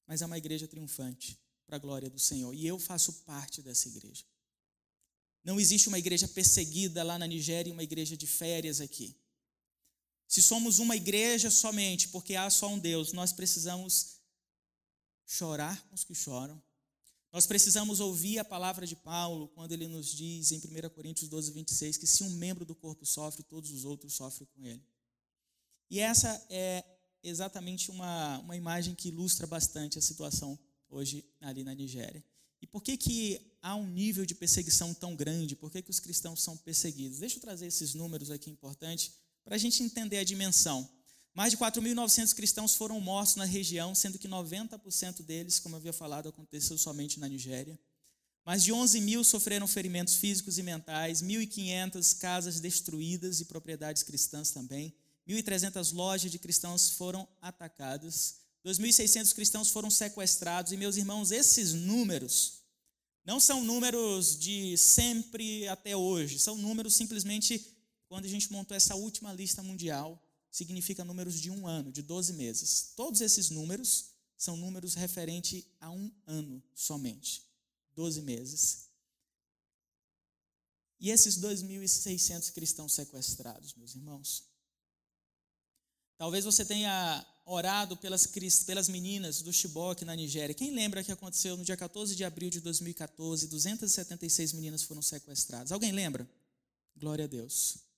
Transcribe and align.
mas 0.07 0.23
é 0.23 0.27
uma 0.27 0.39
igreja 0.39 0.69
triunfante 0.69 1.37
para 1.67 1.75
a 1.77 1.81
glória 1.81 2.09
do 2.09 2.19
Senhor. 2.19 2.55
E 2.55 2.65
eu 2.65 2.79
faço 2.79 3.13
parte 3.25 3.61
dessa 3.61 3.89
igreja. 3.89 4.25
Não 5.43 5.59
existe 5.59 5.89
uma 5.89 5.99
igreja 5.99 6.29
perseguida 6.29 7.03
lá 7.03 7.19
na 7.19 7.27
Nigéria 7.27 7.71
e 7.71 7.73
uma 7.73 7.83
igreja 7.83 8.17
de 8.17 8.27
férias 8.27 8.81
aqui. 8.81 9.17
Se 10.31 10.41
somos 10.41 10.79
uma 10.79 10.95
igreja 10.95 11.51
somente 11.51 12.07
porque 12.07 12.37
há 12.37 12.49
só 12.49 12.69
um 12.69 12.79
Deus, 12.79 13.13
nós 13.13 13.33
precisamos 13.33 14.21
chorar 15.27 15.85
com 15.89 15.95
os 15.97 16.05
que 16.05 16.15
choram. 16.15 16.63
Nós 17.33 17.47
precisamos 17.47 17.99
ouvir 17.99 18.39
a 18.39 18.45
palavra 18.45 18.87
de 18.87 18.95
Paulo 18.95 19.49
quando 19.49 19.73
ele 19.73 19.89
nos 19.89 20.07
diz 20.15 20.53
em 20.53 20.59
1 20.59 20.89
Coríntios 20.91 21.29
12, 21.29 21.51
26 21.51 21.97
que 21.97 22.07
se 22.07 22.23
um 22.23 22.31
membro 22.31 22.65
do 22.65 22.77
corpo 22.77 23.05
sofre, 23.05 23.43
todos 23.43 23.73
os 23.73 23.85
outros 23.85 24.15
sofrem 24.15 24.49
com 24.55 24.65
ele. 24.65 24.87
E 25.91 25.99
essa 25.99 26.41
é 26.49 26.85
exatamente 27.25 27.91
uma, 27.91 28.39
uma 28.39 28.57
imagem 28.57 28.95
que 28.95 29.09
ilustra 29.09 29.49
bastante 29.49 29.99
a 29.99 30.03
situação 30.03 30.57
hoje 30.89 31.25
ali 31.41 31.65
na 31.65 31.75
Nigéria. 31.75 32.25
E 32.63 32.69
por 32.69 32.85
que, 32.85 32.97
que 32.97 33.57
há 33.61 33.75
um 33.75 33.89
nível 33.89 34.25
de 34.25 34.37
perseguição 34.37 34.95
tão 34.95 35.17
grande? 35.17 35.57
Por 35.57 35.73
que, 35.73 35.83
que 35.83 35.91
os 35.91 35.99
cristãos 35.99 36.41
são 36.41 36.57
perseguidos? 36.57 37.19
Deixa 37.19 37.39
eu 37.39 37.41
trazer 37.41 37.67
esses 37.67 37.95
números 37.95 38.31
aqui 38.31 38.49
importantes 38.49 39.19
para 39.45 39.57
a 39.57 39.59
gente 39.59 39.83
entender 39.83 40.19
a 40.19 40.25
dimensão. 40.25 40.89
Mais 41.35 41.53
de 41.53 41.59
4.900 41.59 42.35
cristãos 42.35 42.75
foram 42.75 43.01
mortos 43.01 43.37
na 43.37 43.45
região, 43.45 43.95
sendo 43.95 44.19
que 44.19 44.29
90% 44.29 45.23
deles, 45.23 45.59
como 45.59 45.75
eu 45.75 45.79
havia 45.79 45.93
falado, 45.93 46.29
aconteceu 46.29 46.77
somente 46.77 47.21
na 47.21 47.29
Nigéria. 47.29 47.79
Mais 48.45 48.65
de 48.65 48.73
11 48.73 49.01
mil 49.01 49.23
sofreram 49.23 49.69
ferimentos 49.69 50.17
físicos 50.17 50.59
e 50.59 50.63
mentais, 50.63 51.23
1.500 51.23 52.19
casas 52.19 52.59
destruídas 52.59 53.41
e 53.41 53.45
propriedades 53.45 54.03
cristãs 54.03 54.51
também. 54.51 54.95
1.300 55.29 55.93
lojas 55.95 56.33
de 56.33 56.39
cristãos 56.39 56.91
foram 56.91 57.29
atacadas. 57.41 58.41
2.600 58.65 59.35
cristãos 59.35 59.71
foram 59.71 59.91
sequestrados. 59.91 60.73
E, 60.73 60.77
meus 60.77 60.97
irmãos, 60.97 61.31
esses 61.31 61.73
números 61.73 62.61
não 63.25 63.39
são 63.39 63.63
números 63.63 64.39
de 64.39 64.77
sempre 64.77 65.69
até 65.69 65.97
hoje, 65.97 66.39
são 66.39 66.57
números 66.57 66.95
simplesmente 66.95 67.65
quando 68.11 68.25
a 68.25 68.29
gente 68.29 68.51
montou 68.51 68.77
essa 68.77 68.97
última 68.97 69.33
lista 69.33 69.63
mundial, 69.63 70.21
significa 70.51 71.05
números 71.05 71.41
de 71.41 71.49
um 71.49 71.65
ano, 71.65 71.93
de 71.93 72.03
12 72.03 72.33
meses. 72.33 72.93
Todos 72.97 73.21
esses 73.21 73.51
números 73.51 74.07
são 74.37 74.57
números 74.57 74.95
referentes 74.95 75.65
a 75.81 75.91
um 75.93 76.13
ano 76.27 76.61
somente, 76.75 77.47
12 77.95 78.23
meses. 78.23 78.89
E 80.99 81.09
esses 81.09 81.39
2.600 81.39 82.53
cristãos 82.53 82.93
sequestrados, 82.95 83.75
meus 83.75 83.95
irmãos. 83.95 84.43
Talvez 86.19 86.45
você 86.45 86.65
tenha 86.65 87.25
orado 87.45 87.97
pelas, 87.97 88.27
pelas 88.67 88.89
meninas 88.89 89.41
do 89.41 89.53
Chibok 89.53 90.05
na 90.05 90.17
Nigéria. 90.17 90.53
Quem 90.53 90.73
lembra 90.73 91.05
que 91.05 91.13
aconteceu 91.13 91.57
no 91.57 91.65
dia 91.65 91.77
14 91.77 92.17
de 92.17 92.25
abril 92.25 92.51
de 92.51 92.61
2014? 92.61 93.47
276 93.47 94.53
meninas 94.53 94.83
foram 94.83 95.01
sequestradas. 95.01 95.71
Alguém 95.71 95.93
lembra? 95.93 96.29
Glória 96.97 97.27
a 97.27 97.29
Deus. 97.29 97.89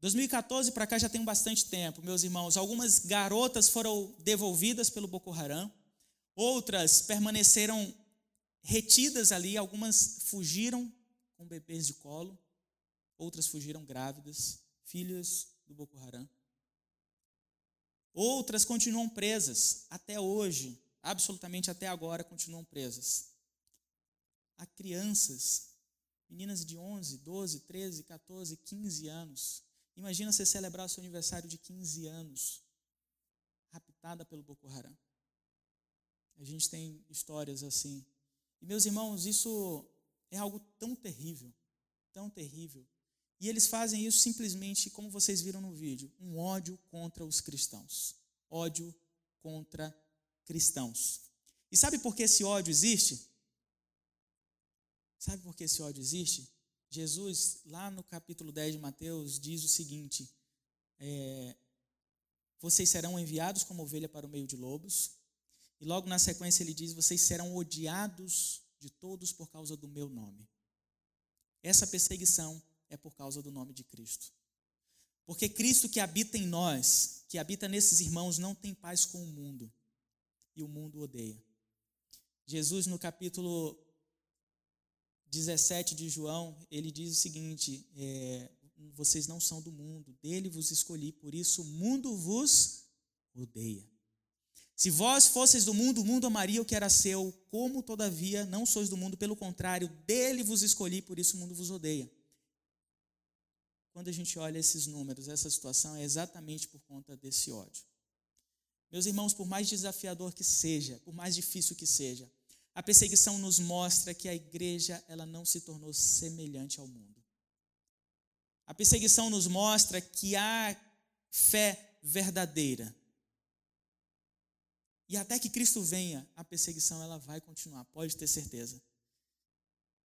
2014 0.00 0.72
para 0.72 0.86
cá 0.86 0.98
já 0.98 1.10
tem 1.10 1.22
bastante 1.22 1.66
tempo, 1.66 2.02
meus 2.02 2.22
irmãos. 2.22 2.56
Algumas 2.56 3.00
garotas 3.00 3.68
foram 3.68 4.14
devolvidas 4.20 4.88
pelo 4.88 5.06
Boko 5.06 5.30
Haram, 5.30 5.70
outras 6.34 7.02
permaneceram 7.02 7.94
retidas 8.62 9.30
ali, 9.30 9.58
algumas 9.58 10.22
fugiram 10.24 10.90
com 11.36 11.46
bebês 11.46 11.86
de 11.86 11.94
colo, 11.94 12.38
outras 13.18 13.46
fugiram 13.46 13.84
grávidas, 13.84 14.60
filhas 14.84 15.48
do 15.66 15.74
Boko 15.74 15.98
Haram. 15.98 16.28
Outras 18.14 18.64
continuam 18.64 19.08
presas 19.08 19.84
até 19.90 20.18
hoje, 20.18 20.82
absolutamente 21.02 21.70
até 21.70 21.86
agora 21.86 22.24
continuam 22.24 22.64
presas. 22.64 23.34
Há 24.56 24.64
crianças, 24.64 25.74
meninas 26.28 26.64
de 26.64 26.76
11, 26.76 27.18
12, 27.18 27.60
13, 27.60 28.02
14, 28.04 28.56
15 28.56 29.08
anos, 29.08 29.62
Imagina 30.00 30.32
você 30.32 30.46
celebrar 30.46 30.88
seu 30.88 31.02
aniversário 31.02 31.46
de 31.46 31.58
15 31.58 32.06
anos, 32.06 32.64
raptada 33.68 34.24
pelo 34.24 34.42
Boko 34.42 34.66
Haram. 34.66 34.96
A 36.38 36.44
gente 36.44 36.70
tem 36.70 37.04
histórias 37.10 37.62
assim. 37.62 38.02
E 38.62 38.64
meus 38.64 38.86
irmãos, 38.86 39.26
isso 39.26 39.86
é 40.30 40.38
algo 40.38 40.58
tão 40.78 40.96
terrível, 40.96 41.52
tão 42.14 42.30
terrível. 42.30 42.88
E 43.38 43.46
eles 43.46 43.66
fazem 43.66 44.06
isso 44.06 44.20
simplesmente, 44.20 44.88
como 44.88 45.10
vocês 45.10 45.42
viram 45.42 45.60
no 45.60 45.74
vídeo, 45.74 46.10
um 46.18 46.38
ódio 46.38 46.78
contra 46.90 47.22
os 47.22 47.42
cristãos. 47.42 48.16
Ódio 48.48 48.94
contra 49.42 49.94
cristãos. 50.46 51.20
E 51.70 51.76
sabe 51.76 51.98
por 51.98 52.16
que 52.16 52.22
esse 52.22 52.42
ódio 52.42 52.70
existe? 52.70 53.28
Sabe 55.18 55.42
por 55.42 55.54
que 55.54 55.64
esse 55.64 55.82
ódio 55.82 56.00
existe? 56.00 56.50
Jesus, 56.90 57.60
lá 57.66 57.88
no 57.88 58.02
capítulo 58.02 58.50
10 58.50 58.72
de 58.72 58.78
Mateus, 58.80 59.38
diz 59.38 59.62
o 59.62 59.68
seguinte: 59.68 60.28
é, 60.98 61.56
Vocês 62.58 62.88
serão 62.90 63.18
enviados 63.18 63.62
como 63.62 63.84
ovelha 63.84 64.08
para 64.08 64.26
o 64.26 64.28
meio 64.28 64.46
de 64.46 64.56
lobos. 64.56 65.12
E 65.80 65.84
logo 65.84 66.08
na 66.08 66.18
sequência 66.18 66.64
ele 66.64 66.74
diz: 66.74 66.92
Vocês 66.92 67.20
serão 67.20 67.54
odiados 67.54 68.62
de 68.80 68.90
todos 68.90 69.32
por 69.32 69.48
causa 69.48 69.76
do 69.76 69.86
meu 69.86 70.08
nome. 70.08 70.48
Essa 71.62 71.86
perseguição 71.86 72.60
é 72.88 72.96
por 72.96 73.14
causa 73.14 73.40
do 73.40 73.52
nome 73.52 73.72
de 73.72 73.84
Cristo. 73.84 74.32
Porque 75.24 75.48
Cristo 75.48 75.88
que 75.88 76.00
habita 76.00 76.36
em 76.36 76.46
nós, 76.46 77.24
que 77.28 77.38
habita 77.38 77.68
nesses 77.68 78.00
irmãos, 78.00 78.36
não 78.36 78.52
tem 78.52 78.74
paz 78.74 79.06
com 79.06 79.22
o 79.22 79.26
mundo. 79.28 79.72
E 80.56 80.62
o 80.62 80.66
mundo 80.66 81.00
odeia. 81.00 81.40
Jesus, 82.46 82.86
no 82.86 82.98
capítulo 82.98 83.78
17 85.30 85.94
de 85.94 86.08
João, 86.08 86.56
ele 86.70 86.90
diz 86.90 87.12
o 87.12 87.20
seguinte: 87.20 87.86
é, 87.96 88.50
vocês 88.94 89.26
não 89.26 89.40
são 89.40 89.62
do 89.62 89.70
mundo, 89.70 90.16
dele 90.22 90.48
vos 90.48 90.70
escolhi, 90.70 91.12
por 91.12 91.34
isso 91.34 91.62
o 91.62 91.64
mundo 91.64 92.16
vos 92.16 92.84
odeia. 93.34 93.88
Se 94.74 94.90
vós 94.90 95.26
fosseis 95.26 95.64
do 95.64 95.74
mundo, 95.74 96.00
o 96.00 96.04
mundo 96.04 96.26
amaria 96.26 96.60
o 96.60 96.64
que 96.64 96.74
era 96.74 96.88
seu, 96.88 97.32
como 97.50 97.82
todavia 97.82 98.46
não 98.46 98.64
sois 98.64 98.88
do 98.88 98.96
mundo, 98.96 99.16
pelo 99.16 99.36
contrário, 99.36 99.88
dele 100.06 100.42
vos 100.42 100.62
escolhi, 100.62 101.02
por 101.02 101.18
isso 101.18 101.36
o 101.36 101.40
mundo 101.40 101.54
vos 101.54 101.70
odeia. 101.70 102.10
Quando 103.92 104.08
a 104.08 104.12
gente 104.12 104.38
olha 104.38 104.58
esses 104.58 104.86
números, 104.86 105.28
essa 105.28 105.50
situação 105.50 105.96
é 105.96 106.02
exatamente 106.02 106.66
por 106.68 106.80
conta 106.80 107.16
desse 107.16 107.50
ódio. 107.50 107.84
Meus 108.90 109.04
irmãos, 109.04 109.34
por 109.34 109.46
mais 109.46 109.68
desafiador 109.68 110.32
que 110.32 110.42
seja, 110.42 110.98
por 111.04 111.12
mais 111.12 111.34
difícil 111.34 111.76
que 111.76 111.86
seja, 111.86 112.30
a 112.74 112.82
perseguição 112.82 113.38
nos 113.38 113.58
mostra 113.58 114.14
que 114.14 114.28
a 114.28 114.34
igreja 114.34 115.02
ela 115.08 115.26
não 115.26 115.44
se 115.44 115.60
tornou 115.60 115.92
semelhante 115.92 116.80
ao 116.80 116.86
mundo. 116.86 117.22
A 118.66 118.74
perseguição 118.74 119.28
nos 119.28 119.46
mostra 119.46 120.00
que 120.00 120.36
há 120.36 120.76
fé 121.30 121.98
verdadeira 122.02 122.94
e 125.10 125.16
até 125.16 125.40
que 125.40 125.50
Cristo 125.50 125.82
venha, 125.82 126.24
a 126.36 126.44
perseguição 126.44 127.02
ela 127.02 127.18
vai 127.18 127.40
continuar, 127.40 127.84
pode 127.86 128.16
ter 128.16 128.28
certeza. 128.28 128.80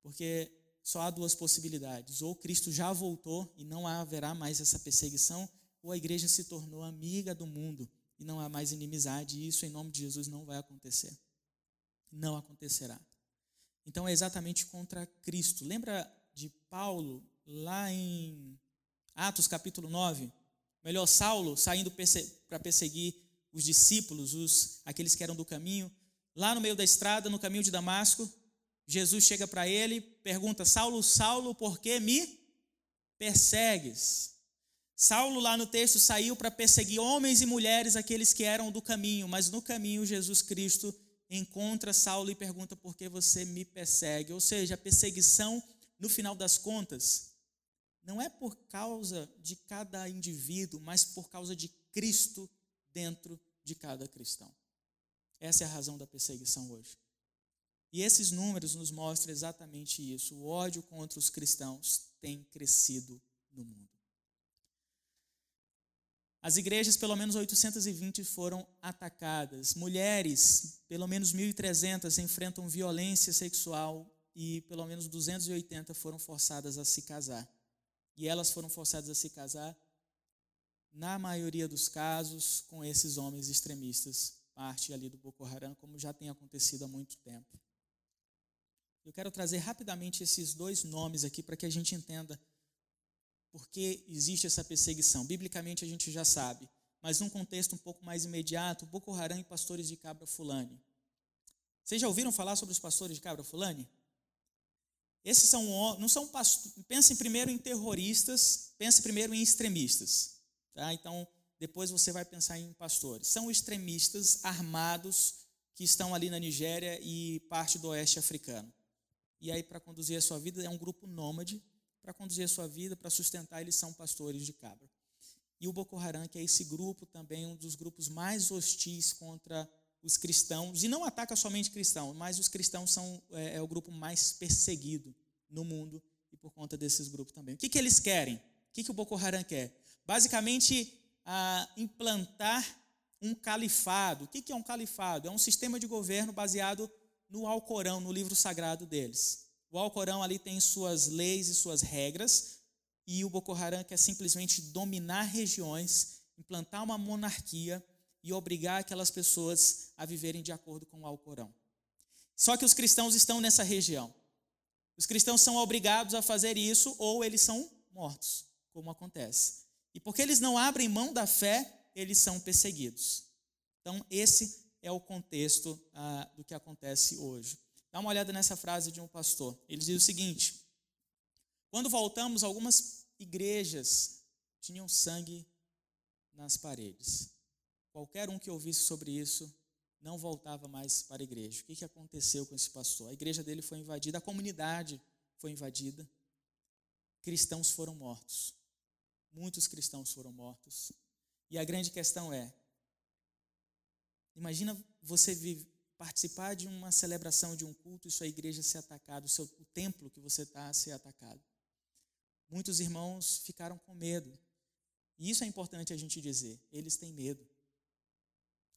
Porque 0.02 0.52
só 0.82 1.02
há 1.02 1.12
duas 1.12 1.36
possibilidades: 1.36 2.24
ou 2.24 2.36
Cristo 2.36 2.72
já 2.72 2.92
voltou 2.92 3.54
e 3.56 3.64
não 3.64 3.86
haverá 3.86 4.34
mais 4.34 4.60
essa 4.60 4.80
perseguição, 4.80 5.48
ou 5.84 5.92
a 5.92 5.98
igreja 5.98 6.28
se 6.28 6.46
tornou 6.46 6.82
amiga 6.82 7.36
do 7.36 7.46
mundo 7.46 7.88
e 8.18 8.26
não 8.26 8.40
há 8.40 8.50
mais 8.50 8.72
inimizade, 8.72 9.38
e 9.38 9.48
isso 9.48 9.64
em 9.64 9.70
nome 9.70 9.92
de 9.92 10.00
Jesus 10.00 10.28
não 10.28 10.44
vai 10.44 10.58
acontecer. 10.58 11.16
Não 12.12 12.38
acontecerá. 12.38 13.00
Então 13.86 14.08
é 14.08 14.12
exatamente 14.12 14.66
contra 14.68 15.06
Cristo. 15.24 15.64
Lembra 15.64 16.10
de 16.34 16.50
Paulo 16.70 17.24
lá 17.46 17.92
em 17.92 18.60
Atos 19.14 19.48
capítulo 19.48 19.90
9? 19.90 20.32
Melhor, 20.84 21.06
Saulo 21.06 21.56
saindo 21.56 21.92
para 22.48 22.60
perseguir 22.60 23.16
os 23.52 23.64
discípulos, 23.64 24.34
os, 24.34 24.82
aqueles 24.86 25.16
que 25.16 25.24
eram 25.24 25.36
do 25.36 25.46
caminho, 25.46 25.92
lá 26.36 26.54
no 26.54 26.62
meio 26.62 26.76
da 26.76 26.84
estrada, 26.84 27.30
no 27.30 27.40
caminho 27.40 27.64
de 27.64 27.72
Damasco, 27.72 28.32
Jesus 28.88 29.24
chega 29.24 29.48
para 29.48 29.68
ele, 29.68 30.02
pergunta: 30.02 30.66
Saulo, 30.66 31.02
Saulo, 31.02 31.56
por 31.56 31.80
que 31.80 32.00
me 32.00 32.40
persegues? 33.18 34.36
Saulo, 34.96 35.40
lá 35.40 35.58
no 35.58 35.66
texto, 35.66 36.00
saiu 36.00 36.36
para 36.36 36.52
perseguir 36.52 37.00
homens 37.00 37.42
e 37.42 37.46
mulheres, 37.46 37.96
aqueles 37.96 38.34
que 38.34 38.44
eram 38.44 38.72
do 38.72 38.82
caminho, 38.82 39.28
mas 39.28 39.50
no 39.50 39.62
caminho, 39.62 40.06
Jesus 40.06 40.42
Cristo 40.42 40.94
encontra 41.30 41.94
Saulo 41.94 42.30
e 42.30 42.36
pergunta: 42.36 42.76
por 42.76 42.96
que 42.96 43.10
você 43.10 43.46
me 43.46 43.66
persegue? 43.66 44.34
Ou 44.34 44.40
seja, 44.40 44.76
a 44.76 44.78
perseguição, 44.78 45.62
no 46.00 46.10
final 46.10 46.36
das 46.36 46.58
contas, 46.58 47.32
não 48.04 48.22
é 48.22 48.30
por 48.30 48.56
causa 48.68 49.30
de 49.42 49.56
cada 49.56 50.08
indivíduo, 50.08 50.80
mas 50.80 51.04
por 51.04 51.30
causa 51.30 51.56
de 51.56 51.70
Cristo 51.92 52.50
dentro 52.94 53.40
de 53.64 53.74
cada 53.76 54.08
cristão. 54.08 54.54
Essa 55.40 55.64
é 55.64 55.68
a 55.68 55.72
razão 55.72 55.98
da 55.98 56.08
perseguição 56.08 56.70
hoje. 56.72 56.98
E 57.92 58.02
esses 58.02 58.32
números 58.32 58.76
nos 58.76 58.92
mostram 58.92 59.32
exatamente 59.32 60.02
isso. 60.14 60.36
O 60.36 60.48
ódio 60.48 60.84
contra 60.84 61.18
os 61.18 61.30
cristãos 61.30 62.10
tem 62.20 62.44
crescido 62.52 63.22
no 63.52 63.64
mundo. 63.64 63.95
As 66.46 66.58
igrejas, 66.58 66.96
pelo 66.96 67.16
menos 67.16 67.36
820 67.36 68.24
foram 68.24 68.68
atacadas. 68.80 69.74
Mulheres, 69.74 70.80
pelo 70.88 71.08
menos 71.08 71.34
1.300, 71.34 72.24
enfrentam 72.24 72.70
violência 72.70 73.34
sexual 73.34 74.08
e 74.36 74.62
pelo 74.62 74.86
menos 74.86 75.08
280 75.08 75.96
foram 75.96 76.20
forçadas 76.20 76.78
a 76.78 76.86
se 76.86 77.02
casar. 77.02 77.52
E 78.16 78.28
elas 78.28 78.52
foram 78.52 78.70
forçadas 78.70 79.10
a 79.10 79.16
se 79.16 79.32
casar 79.32 79.76
na 80.94 81.18
maioria 81.18 81.68
dos 81.68 81.90
casos, 81.90 82.64
com 82.70 82.86
esses 82.86 83.18
homens 83.18 83.50
extremistas, 83.50 84.36
parte 84.54 84.94
ali 84.94 85.10
do 85.10 85.18
Boko 85.18 85.46
Haram, 85.46 85.74
como 85.74 85.98
já 85.98 86.14
tem 86.14 86.30
acontecido 86.30 86.86
há 86.86 86.88
muito 86.88 87.18
tempo. 87.24 87.60
Eu 89.04 89.12
quero 89.12 89.32
trazer 89.32 89.58
rapidamente 89.58 90.22
esses 90.22 90.54
dois 90.54 90.84
nomes 90.84 91.24
aqui 91.24 91.42
para 91.42 91.56
que 91.56 91.66
a 91.66 91.72
gente 91.72 91.96
entenda 91.96 92.40
por 93.56 93.66
que 93.70 94.04
existe 94.10 94.46
essa 94.46 94.66
perseguição. 94.66 95.26
Biblicamente 95.26 95.86
a 95.86 95.88
gente 95.88 96.12
já 96.12 96.26
sabe, 96.26 96.70
mas 97.02 97.22
num 97.22 97.30
contexto 97.30 97.74
um 97.74 97.78
pouco 97.78 98.04
mais 98.04 98.26
imediato, 98.26 98.86
Boko 98.86 99.14
Haram 99.14 99.40
e 99.40 99.46
pastores 99.46 99.88
de 99.88 99.96
cabra 99.96 100.28
fulani. 100.28 100.78
Vocês 101.82 102.02
já 102.02 102.08
ouviram 102.10 102.34
falar 102.34 102.58
sobre 102.58 102.74
os 102.74 102.80
pastores 102.80 103.16
de 103.16 103.22
cabra 103.22 103.46
fulani? 103.46 103.88
Esses 105.24 105.48
são 105.48 105.64
não 105.98 106.10
são. 106.10 106.30
Pensem 106.86 107.16
primeiro 107.16 107.50
em 107.50 107.58
terroristas, 107.58 108.74
pense 108.78 109.02
primeiro 109.02 109.34
em 109.34 109.42
extremistas. 109.42 110.42
Tá? 110.74 110.94
Então, 110.94 111.26
depois 111.58 111.90
você 111.90 112.12
vai 112.12 112.26
pensar 112.26 112.60
em 112.60 112.74
pastores. 112.74 113.30
São 113.30 113.50
extremistas 113.50 114.44
armados 114.44 115.36
que 115.76 115.86
estão 115.86 116.14
ali 116.14 116.30
na 116.30 116.40
Nigéria 116.40 117.00
e 117.02 117.40
parte 117.48 117.80
do 117.80 117.88
oeste 117.88 118.20
africano. 118.20 118.70
E 119.40 119.50
aí, 119.50 119.64
para 119.64 119.80
conduzir 119.80 120.18
a 120.18 120.22
sua 120.22 120.40
vida, 120.40 120.62
é 120.62 120.70
um 120.70 120.78
grupo 120.78 121.08
nômade. 121.08 121.64
Para 122.06 122.14
conduzir 122.14 122.46
a 122.46 122.48
sua 122.48 122.68
vida, 122.68 122.96
para 122.96 123.10
sustentar, 123.10 123.62
eles 123.62 123.74
são 123.74 123.92
pastores 123.92 124.46
de 124.46 124.54
cabra. 124.54 124.88
E 125.60 125.68
o 125.68 125.74
Boko 125.74 125.98
Haram, 125.98 126.28
que 126.28 126.38
é 126.38 126.44
esse 126.44 126.66
grupo 126.66 127.04
também, 127.08 127.48
um 127.48 127.56
dos 127.56 127.74
grupos 127.74 128.08
mais 128.08 128.52
hostis 128.52 129.12
contra 129.12 129.68
os 130.04 130.16
cristãos, 130.16 130.84
e 130.84 130.88
não 130.88 131.04
ataca 131.04 131.36
somente 131.36 131.72
cristãos, 131.72 132.16
mas 132.16 132.38
os 132.38 132.48
cristãos 132.48 132.92
são 132.92 133.24
é, 133.32 133.56
é 133.56 133.62
o 133.62 133.68
grupo 133.68 133.92
mais 133.92 134.34
perseguido 134.34 135.16
no 135.50 135.66
mundo, 135.66 136.00
e 136.32 136.38
por 136.38 136.52
conta 136.52 136.78
desses 136.78 137.08
grupos 137.08 137.34
também. 137.34 137.56
O 137.56 137.58
que, 137.58 137.68
que 137.68 137.80
eles 137.80 138.00
querem? 138.00 138.36
O 138.36 138.42
que, 138.72 138.84
que 138.84 138.92
o 138.92 138.94
Boko 138.94 139.16
Haram 139.16 139.44
quer? 139.44 139.76
basicamente 140.06 140.94
implantar 141.76 142.64
um 143.22 143.34
califado. 143.34 144.26
O 144.26 144.28
que 144.28 144.52
é 144.52 144.56
um 144.56 144.62
califado? 144.62 145.28
É 145.28 145.32
um 145.32 145.38
sistema 145.38 145.80
de 145.80 145.88
governo 145.88 146.32
baseado 146.32 146.92
no 147.28 147.48
Alcorão, 147.48 148.00
no 148.00 148.12
livro 148.12 148.36
sagrado 148.36 148.86
deles. 148.86 149.45
O 149.70 149.78
Alcorão 149.78 150.24
ali 150.24 150.40
tem 150.40 150.60
suas 150.60 151.08
leis 151.08 151.48
e 151.48 151.56
suas 151.56 151.82
regras, 151.82 152.60
e 153.08 153.24
o 153.24 153.30
Boko 153.30 153.54
Haram 153.54 153.84
quer 153.84 153.98
simplesmente 153.98 154.62
dominar 154.62 155.24
regiões, 155.24 156.22
implantar 156.38 156.84
uma 156.84 156.98
monarquia 156.98 157.84
e 158.24 158.34
obrigar 158.34 158.82
aquelas 158.82 159.12
pessoas 159.12 159.92
a 159.96 160.06
viverem 160.06 160.42
de 160.42 160.52
acordo 160.52 160.86
com 160.86 161.02
o 161.02 161.06
Alcorão. 161.06 161.54
Só 162.36 162.58
que 162.58 162.66
os 162.66 162.74
cristãos 162.74 163.16
estão 163.16 163.40
nessa 163.40 163.64
região. 163.64 164.14
Os 164.98 165.06
cristãos 165.06 165.42
são 165.42 165.58
obrigados 165.58 166.14
a 166.14 166.22
fazer 166.22 166.58
isso 166.58 166.96
ou 166.98 167.24
eles 167.24 167.42
são 167.42 167.70
mortos, 167.92 168.46
como 168.72 168.90
acontece. 168.90 169.66
E 169.94 170.00
porque 170.00 170.22
eles 170.22 170.40
não 170.40 170.58
abrem 170.58 170.90
mão 170.90 171.14
da 171.14 171.28
fé, 171.28 171.88
eles 171.94 172.18
são 172.18 172.40
perseguidos. 172.40 173.26
Então, 173.82 174.06
esse 174.10 174.66
é 174.82 174.92
o 174.92 175.00
contexto 175.00 175.80
ah, 175.94 176.30
do 176.36 176.44
que 176.44 176.54
acontece 176.54 177.18
hoje. 177.18 177.58
Dá 177.96 178.02
uma 178.02 178.10
olhada 178.10 178.34
nessa 178.34 178.58
frase 178.58 178.92
de 178.92 179.00
um 179.00 179.08
pastor. 179.08 179.58
Ele 179.70 179.80
diz 179.80 180.04
o 180.04 180.06
seguinte: 180.06 180.62
Quando 181.72 181.90
voltamos, 181.90 182.44
algumas 182.44 183.06
igrejas 183.18 184.22
tinham 184.60 184.86
sangue 184.90 185.48
nas 186.34 186.58
paredes. 186.58 187.30
Qualquer 187.94 188.30
um 188.30 188.38
que 188.38 188.50
ouvisse 188.50 188.82
sobre 188.82 189.12
isso 189.12 189.50
não 190.02 190.18
voltava 190.18 190.68
mais 190.68 191.04
para 191.04 191.24
a 191.24 191.24
igreja. 191.24 191.62
O 191.62 191.64
que, 191.64 191.86
aconteceu 191.86 192.46
com 192.46 192.54
esse 192.54 192.70
pastor? 192.70 193.08
A 193.08 193.14
igreja 193.14 193.42
dele 193.42 193.62
foi 193.62 193.78
invadida, 193.78 194.18
a 194.18 194.22
comunidade 194.22 195.02
foi 195.38 195.52
invadida, 195.52 196.06
cristãos 197.22 197.72
foram 197.72 197.96
mortos 197.96 198.54
muitos 199.36 199.68
cristãos 199.68 200.12
foram 200.14 200.32
mortos. 200.32 200.92
E 201.50 201.58
a 201.58 201.64
grande 201.64 201.92
questão 201.92 202.34
é: 202.34 202.52
imagina 204.36 204.76
você 205.02 205.36
vive, 205.36 205.68
participar 205.98 206.56
de 206.56 206.68
uma 206.68 206.92
celebração 206.92 207.56
de 207.56 207.66
um 207.66 207.74
culto 207.74 208.08
e 208.08 208.12
sua 208.12 208.28
igreja 208.28 208.62
ser 208.62 208.80
atacada, 208.80 209.26
o, 209.26 209.30
seu, 209.30 209.46
o 209.60 209.66
templo 209.74 210.10
que 210.10 210.20
você 210.20 210.44
está 210.44 210.72
ser 210.74 210.92
atacado. 210.92 211.42
Muitos 212.50 212.80
irmãos 212.80 213.40
ficaram 213.40 213.78
com 213.80 213.94
medo. 213.94 214.38
E 215.18 215.30
isso 215.30 215.44
é 215.44 215.48
importante 215.48 215.94
a 215.94 215.98
gente 215.98 216.22
dizer. 216.22 216.60
Eles 216.72 216.98
têm 216.98 217.14
medo. 217.14 217.46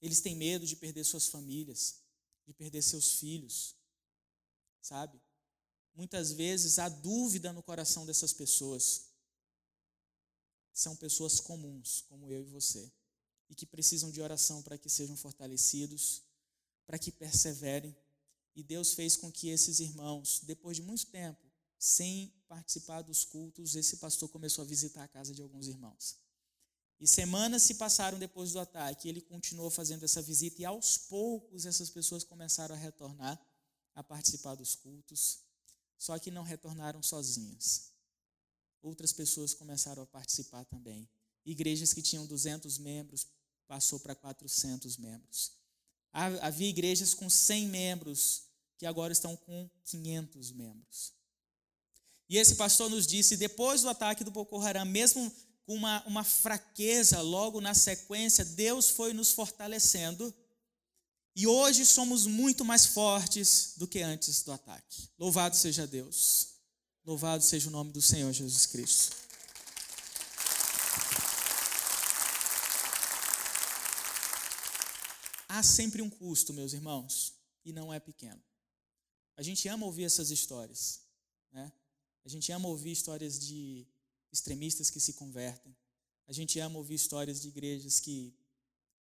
Eles 0.00 0.20
têm 0.20 0.36
medo 0.36 0.66
de 0.66 0.76
perder 0.76 1.04
suas 1.04 1.28
famílias, 1.28 1.96
de 2.46 2.52
perder 2.52 2.82
seus 2.82 3.14
filhos. 3.14 3.74
Sabe? 4.80 5.20
Muitas 5.94 6.32
vezes 6.32 6.78
há 6.78 6.88
dúvida 6.88 7.52
no 7.52 7.62
coração 7.62 8.06
dessas 8.06 8.32
pessoas 8.32 9.08
são 10.78 10.94
pessoas 10.94 11.40
comuns, 11.40 12.02
como 12.02 12.30
eu 12.30 12.40
e 12.40 12.44
você, 12.44 12.88
e 13.50 13.54
que 13.54 13.66
precisam 13.66 14.12
de 14.12 14.20
oração 14.20 14.62
para 14.62 14.78
que 14.78 14.88
sejam 14.88 15.16
fortalecidos, 15.16 16.22
para 16.88 16.98
que 16.98 17.12
perseverem. 17.12 17.94
E 18.56 18.64
Deus 18.64 18.94
fez 18.94 19.16
com 19.16 19.30
que 19.30 19.50
esses 19.50 19.78
irmãos, 19.78 20.40
depois 20.42 20.78
de 20.78 20.82
muito 20.82 21.06
tempo, 21.06 21.38
sem 21.78 22.34
participar 22.48 23.02
dos 23.02 23.24
cultos, 23.24 23.76
esse 23.76 23.98
pastor 23.98 24.28
começou 24.30 24.64
a 24.64 24.66
visitar 24.66 25.04
a 25.04 25.08
casa 25.08 25.32
de 25.32 25.40
alguns 25.40 25.68
irmãos. 25.68 26.16
E 26.98 27.06
semanas 27.06 27.62
se 27.62 27.74
passaram 27.74 28.18
depois 28.18 28.52
do 28.52 28.58
ataque, 28.58 29.08
ele 29.08 29.20
continuou 29.20 29.70
fazendo 29.70 30.04
essa 30.04 30.20
visita 30.20 30.62
e 30.62 30.64
aos 30.64 30.96
poucos 30.96 31.66
essas 31.66 31.90
pessoas 31.90 32.24
começaram 32.24 32.74
a 32.74 32.78
retornar 32.78 33.40
a 33.94 34.02
participar 34.02 34.56
dos 34.56 34.74
cultos, 34.74 35.38
só 35.96 36.18
que 36.18 36.32
não 36.32 36.42
retornaram 36.42 37.00
sozinhas 37.00 37.92
outras 38.82 39.12
pessoas 39.12 39.54
começaram 39.54 40.02
a 40.02 40.06
participar 40.06 40.64
também. 40.64 41.08
Igrejas 41.44 41.92
que 41.92 42.02
tinham 42.02 42.26
200 42.26 42.78
membros 42.78 43.26
passou 43.66 44.00
para 44.00 44.14
400 44.14 44.96
membros. 44.96 45.52
Havia 46.12 46.68
igrejas 46.68 47.14
com 47.14 47.28
100 47.28 47.66
membros 47.68 48.42
que 48.78 48.86
agora 48.86 49.12
estão 49.12 49.36
com 49.36 49.68
500 49.84 50.52
membros. 50.52 51.12
E 52.28 52.36
esse 52.36 52.56
pastor 52.56 52.90
nos 52.90 53.06
disse, 53.06 53.36
depois 53.36 53.82
do 53.82 53.88
ataque 53.88 54.22
do 54.22 54.30
Boko 54.30 54.60
Haram, 54.60 54.84
mesmo 54.84 55.32
com 55.64 55.74
uma, 55.74 56.02
uma 56.06 56.24
fraqueza 56.24 57.20
logo 57.20 57.60
na 57.60 57.74
sequência, 57.74 58.44
Deus 58.44 58.90
foi 58.90 59.12
nos 59.12 59.32
fortalecendo. 59.32 60.32
E 61.34 61.46
hoje 61.46 61.86
somos 61.86 62.26
muito 62.26 62.64
mais 62.64 62.86
fortes 62.86 63.74
do 63.76 63.86
que 63.86 64.00
antes 64.00 64.42
do 64.42 64.52
ataque. 64.52 65.08
Louvado 65.18 65.56
seja 65.56 65.86
Deus. 65.86 66.48
Louvado 67.04 67.42
seja 67.42 67.68
o 67.68 67.72
nome 67.72 67.92
do 67.92 68.02
Senhor 68.02 68.32
Jesus 68.32 68.66
Cristo. 68.66 69.16
Há 75.48 75.62
sempre 75.62 76.02
um 76.02 76.10
custo, 76.10 76.52
meus 76.52 76.74
irmãos, 76.74 77.32
e 77.64 77.72
não 77.72 77.92
é 77.92 77.98
pequeno. 77.98 78.42
A 79.34 79.42
gente 79.42 79.66
ama 79.66 79.86
ouvir 79.86 80.04
essas 80.04 80.30
histórias, 80.30 81.00
né? 81.50 81.72
A 82.24 82.28
gente 82.28 82.52
ama 82.52 82.68
ouvir 82.68 82.92
histórias 82.92 83.38
de 83.38 83.86
extremistas 84.30 84.90
que 84.90 85.00
se 85.00 85.14
convertem. 85.14 85.74
A 86.26 86.32
gente 86.32 86.58
ama 86.58 86.76
ouvir 86.76 86.94
histórias 86.94 87.40
de 87.40 87.48
igrejas 87.48 87.98
que 87.98 88.36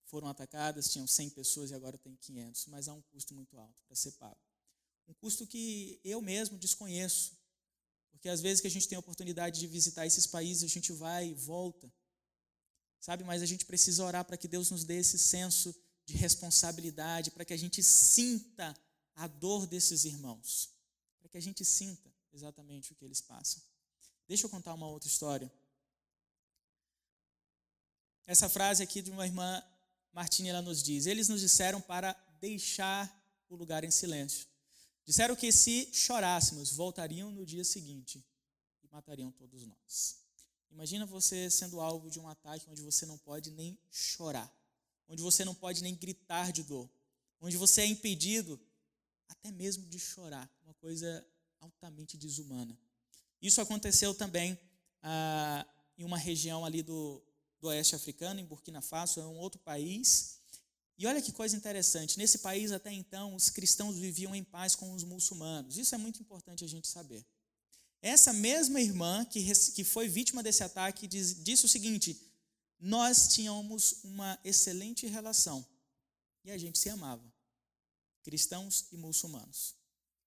foram 0.04 0.28
atacadas, 0.28 0.88
tinham 0.88 1.06
100 1.06 1.30
pessoas 1.30 1.70
e 1.72 1.74
agora 1.74 1.98
tem 1.98 2.14
500, 2.14 2.66
mas 2.66 2.86
há 2.86 2.92
um 2.92 3.02
custo 3.02 3.34
muito 3.34 3.58
alto 3.58 3.82
para 3.84 3.96
ser 3.96 4.12
pago. 4.12 4.38
Um 5.08 5.14
custo 5.14 5.46
que 5.46 6.00
eu 6.04 6.22
mesmo 6.22 6.56
desconheço, 6.58 7.36
porque 8.12 8.28
às 8.28 8.40
vezes 8.40 8.60
que 8.60 8.68
a 8.68 8.70
gente 8.70 8.86
tem 8.86 8.94
a 8.96 9.00
oportunidade 9.00 9.58
de 9.58 9.66
visitar 9.66 10.06
esses 10.06 10.26
países, 10.26 10.62
a 10.62 10.72
gente 10.72 10.92
vai 10.92 11.28
e 11.28 11.34
volta, 11.34 11.92
sabe? 13.00 13.24
Mas 13.24 13.42
a 13.42 13.46
gente 13.46 13.66
precisa 13.66 14.04
orar 14.04 14.24
para 14.24 14.36
que 14.36 14.46
Deus 14.46 14.70
nos 14.70 14.84
dê 14.84 14.98
esse 14.98 15.18
senso 15.18 15.74
de 16.06 16.16
responsabilidade, 16.16 17.30
para 17.30 17.44
que 17.44 17.52
a 17.52 17.56
gente 17.56 17.82
sinta 17.82 18.74
a 19.14 19.26
dor 19.26 19.66
desses 19.66 20.04
irmãos, 20.04 20.70
para 21.18 21.28
que 21.28 21.36
a 21.36 21.42
gente 21.42 21.64
sinta 21.64 22.10
exatamente 22.32 22.92
o 22.92 22.94
que 22.94 23.04
eles 23.04 23.20
passam. 23.20 23.62
Deixa 24.28 24.46
eu 24.46 24.50
contar 24.50 24.72
uma 24.74 24.88
outra 24.88 25.08
história. 25.08 25.52
Essa 28.26 28.48
frase 28.48 28.82
aqui 28.82 29.02
de 29.02 29.10
uma 29.10 29.26
irmã 29.26 29.62
Martina 30.16 30.48
ela 30.48 30.62
nos 30.62 30.82
diz: 30.82 31.04
Eles 31.04 31.28
nos 31.28 31.42
disseram 31.42 31.78
para 31.78 32.14
deixar 32.40 33.04
o 33.50 33.54
lugar 33.54 33.84
em 33.84 33.90
silêncio. 33.90 34.46
Disseram 35.04 35.36
que 35.36 35.52
se 35.52 35.90
chorássemos, 35.92 36.72
voltariam 36.72 37.30
no 37.30 37.44
dia 37.44 37.62
seguinte 37.62 38.24
e 38.82 38.88
matariam 38.88 39.30
todos 39.30 39.66
nós. 39.66 40.16
Imagina 40.70 41.04
você 41.04 41.50
sendo 41.50 41.80
alvo 41.80 42.10
de 42.10 42.18
um 42.18 42.26
ataque 42.26 42.68
onde 42.68 42.82
você 42.82 43.04
não 43.04 43.18
pode 43.18 43.50
nem 43.50 43.78
chorar, 43.90 44.50
onde 45.08 45.22
você 45.22 45.44
não 45.44 45.54
pode 45.54 45.82
nem 45.82 45.94
gritar 45.94 46.52
de 46.52 46.62
dor, 46.62 46.90
onde 47.40 47.56
você 47.56 47.82
é 47.82 47.86
impedido 47.86 48.60
até 49.28 49.50
mesmo 49.50 49.86
de 49.86 49.98
chorar, 49.98 50.50
uma 50.64 50.74
coisa 50.74 51.26
altamente 51.60 52.16
desumana. 52.16 52.78
Isso 53.40 53.60
aconteceu 53.60 54.14
também 54.14 54.58
ah, 55.02 55.66
em 55.98 56.04
uma 56.04 56.18
região 56.18 56.64
ali 56.64 56.82
do, 56.82 57.22
do 57.60 57.68
oeste 57.68 57.94
africano, 57.94 58.40
em 58.40 58.44
Burkina 58.44 58.80
Faso, 58.80 59.20
é 59.20 59.26
um 59.26 59.38
outro 59.38 59.60
país. 59.60 60.38
E 60.98 61.06
olha 61.06 61.20
que 61.20 61.32
coisa 61.32 61.56
interessante, 61.56 62.16
nesse 62.16 62.38
país 62.38 62.72
até 62.72 62.90
então 62.90 63.34
os 63.34 63.50
cristãos 63.50 63.96
viviam 63.96 64.34
em 64.34 64.42
paz 64.42 64.74
com 64.74 64.92
os 64.92 65.04
muçulmanos. 65.04 65.76
Isso 65.76 65.94
é 65.94 65.98
muito 65.98 66.20
importante 66.20 66.64
a 66.64 66.68
gente 66.68 66.88
saber. 66.88 67.24
Essa 68.00 68.32
mesma 68.32 68.80
irmã 68.80 69.24
que, 69.24 69.52
que 69.74 69.84
foi 69.84 70.08
vítima 70.08 70.42
desse 70.42 70.62
ataque 70.62 71.06
diz, 71.06 71.42
disse 71.42 71.66
o 71.66 71.68
seguinte: 71.68 72.18
nós 72.78 73.28
tínhamos 73.28 74.00
uma 74.04 74.38
excelente 74.44 75.06
relação 75.06 75.66
e 76.44 76.50
a 76.50 76.58
gente 76.58 76.78
se 76.78 76.88
amava, 76.88 77.24
cristãos 78.22 78.86
e 78.92 78.96
muçulmanos. 78.96 79.74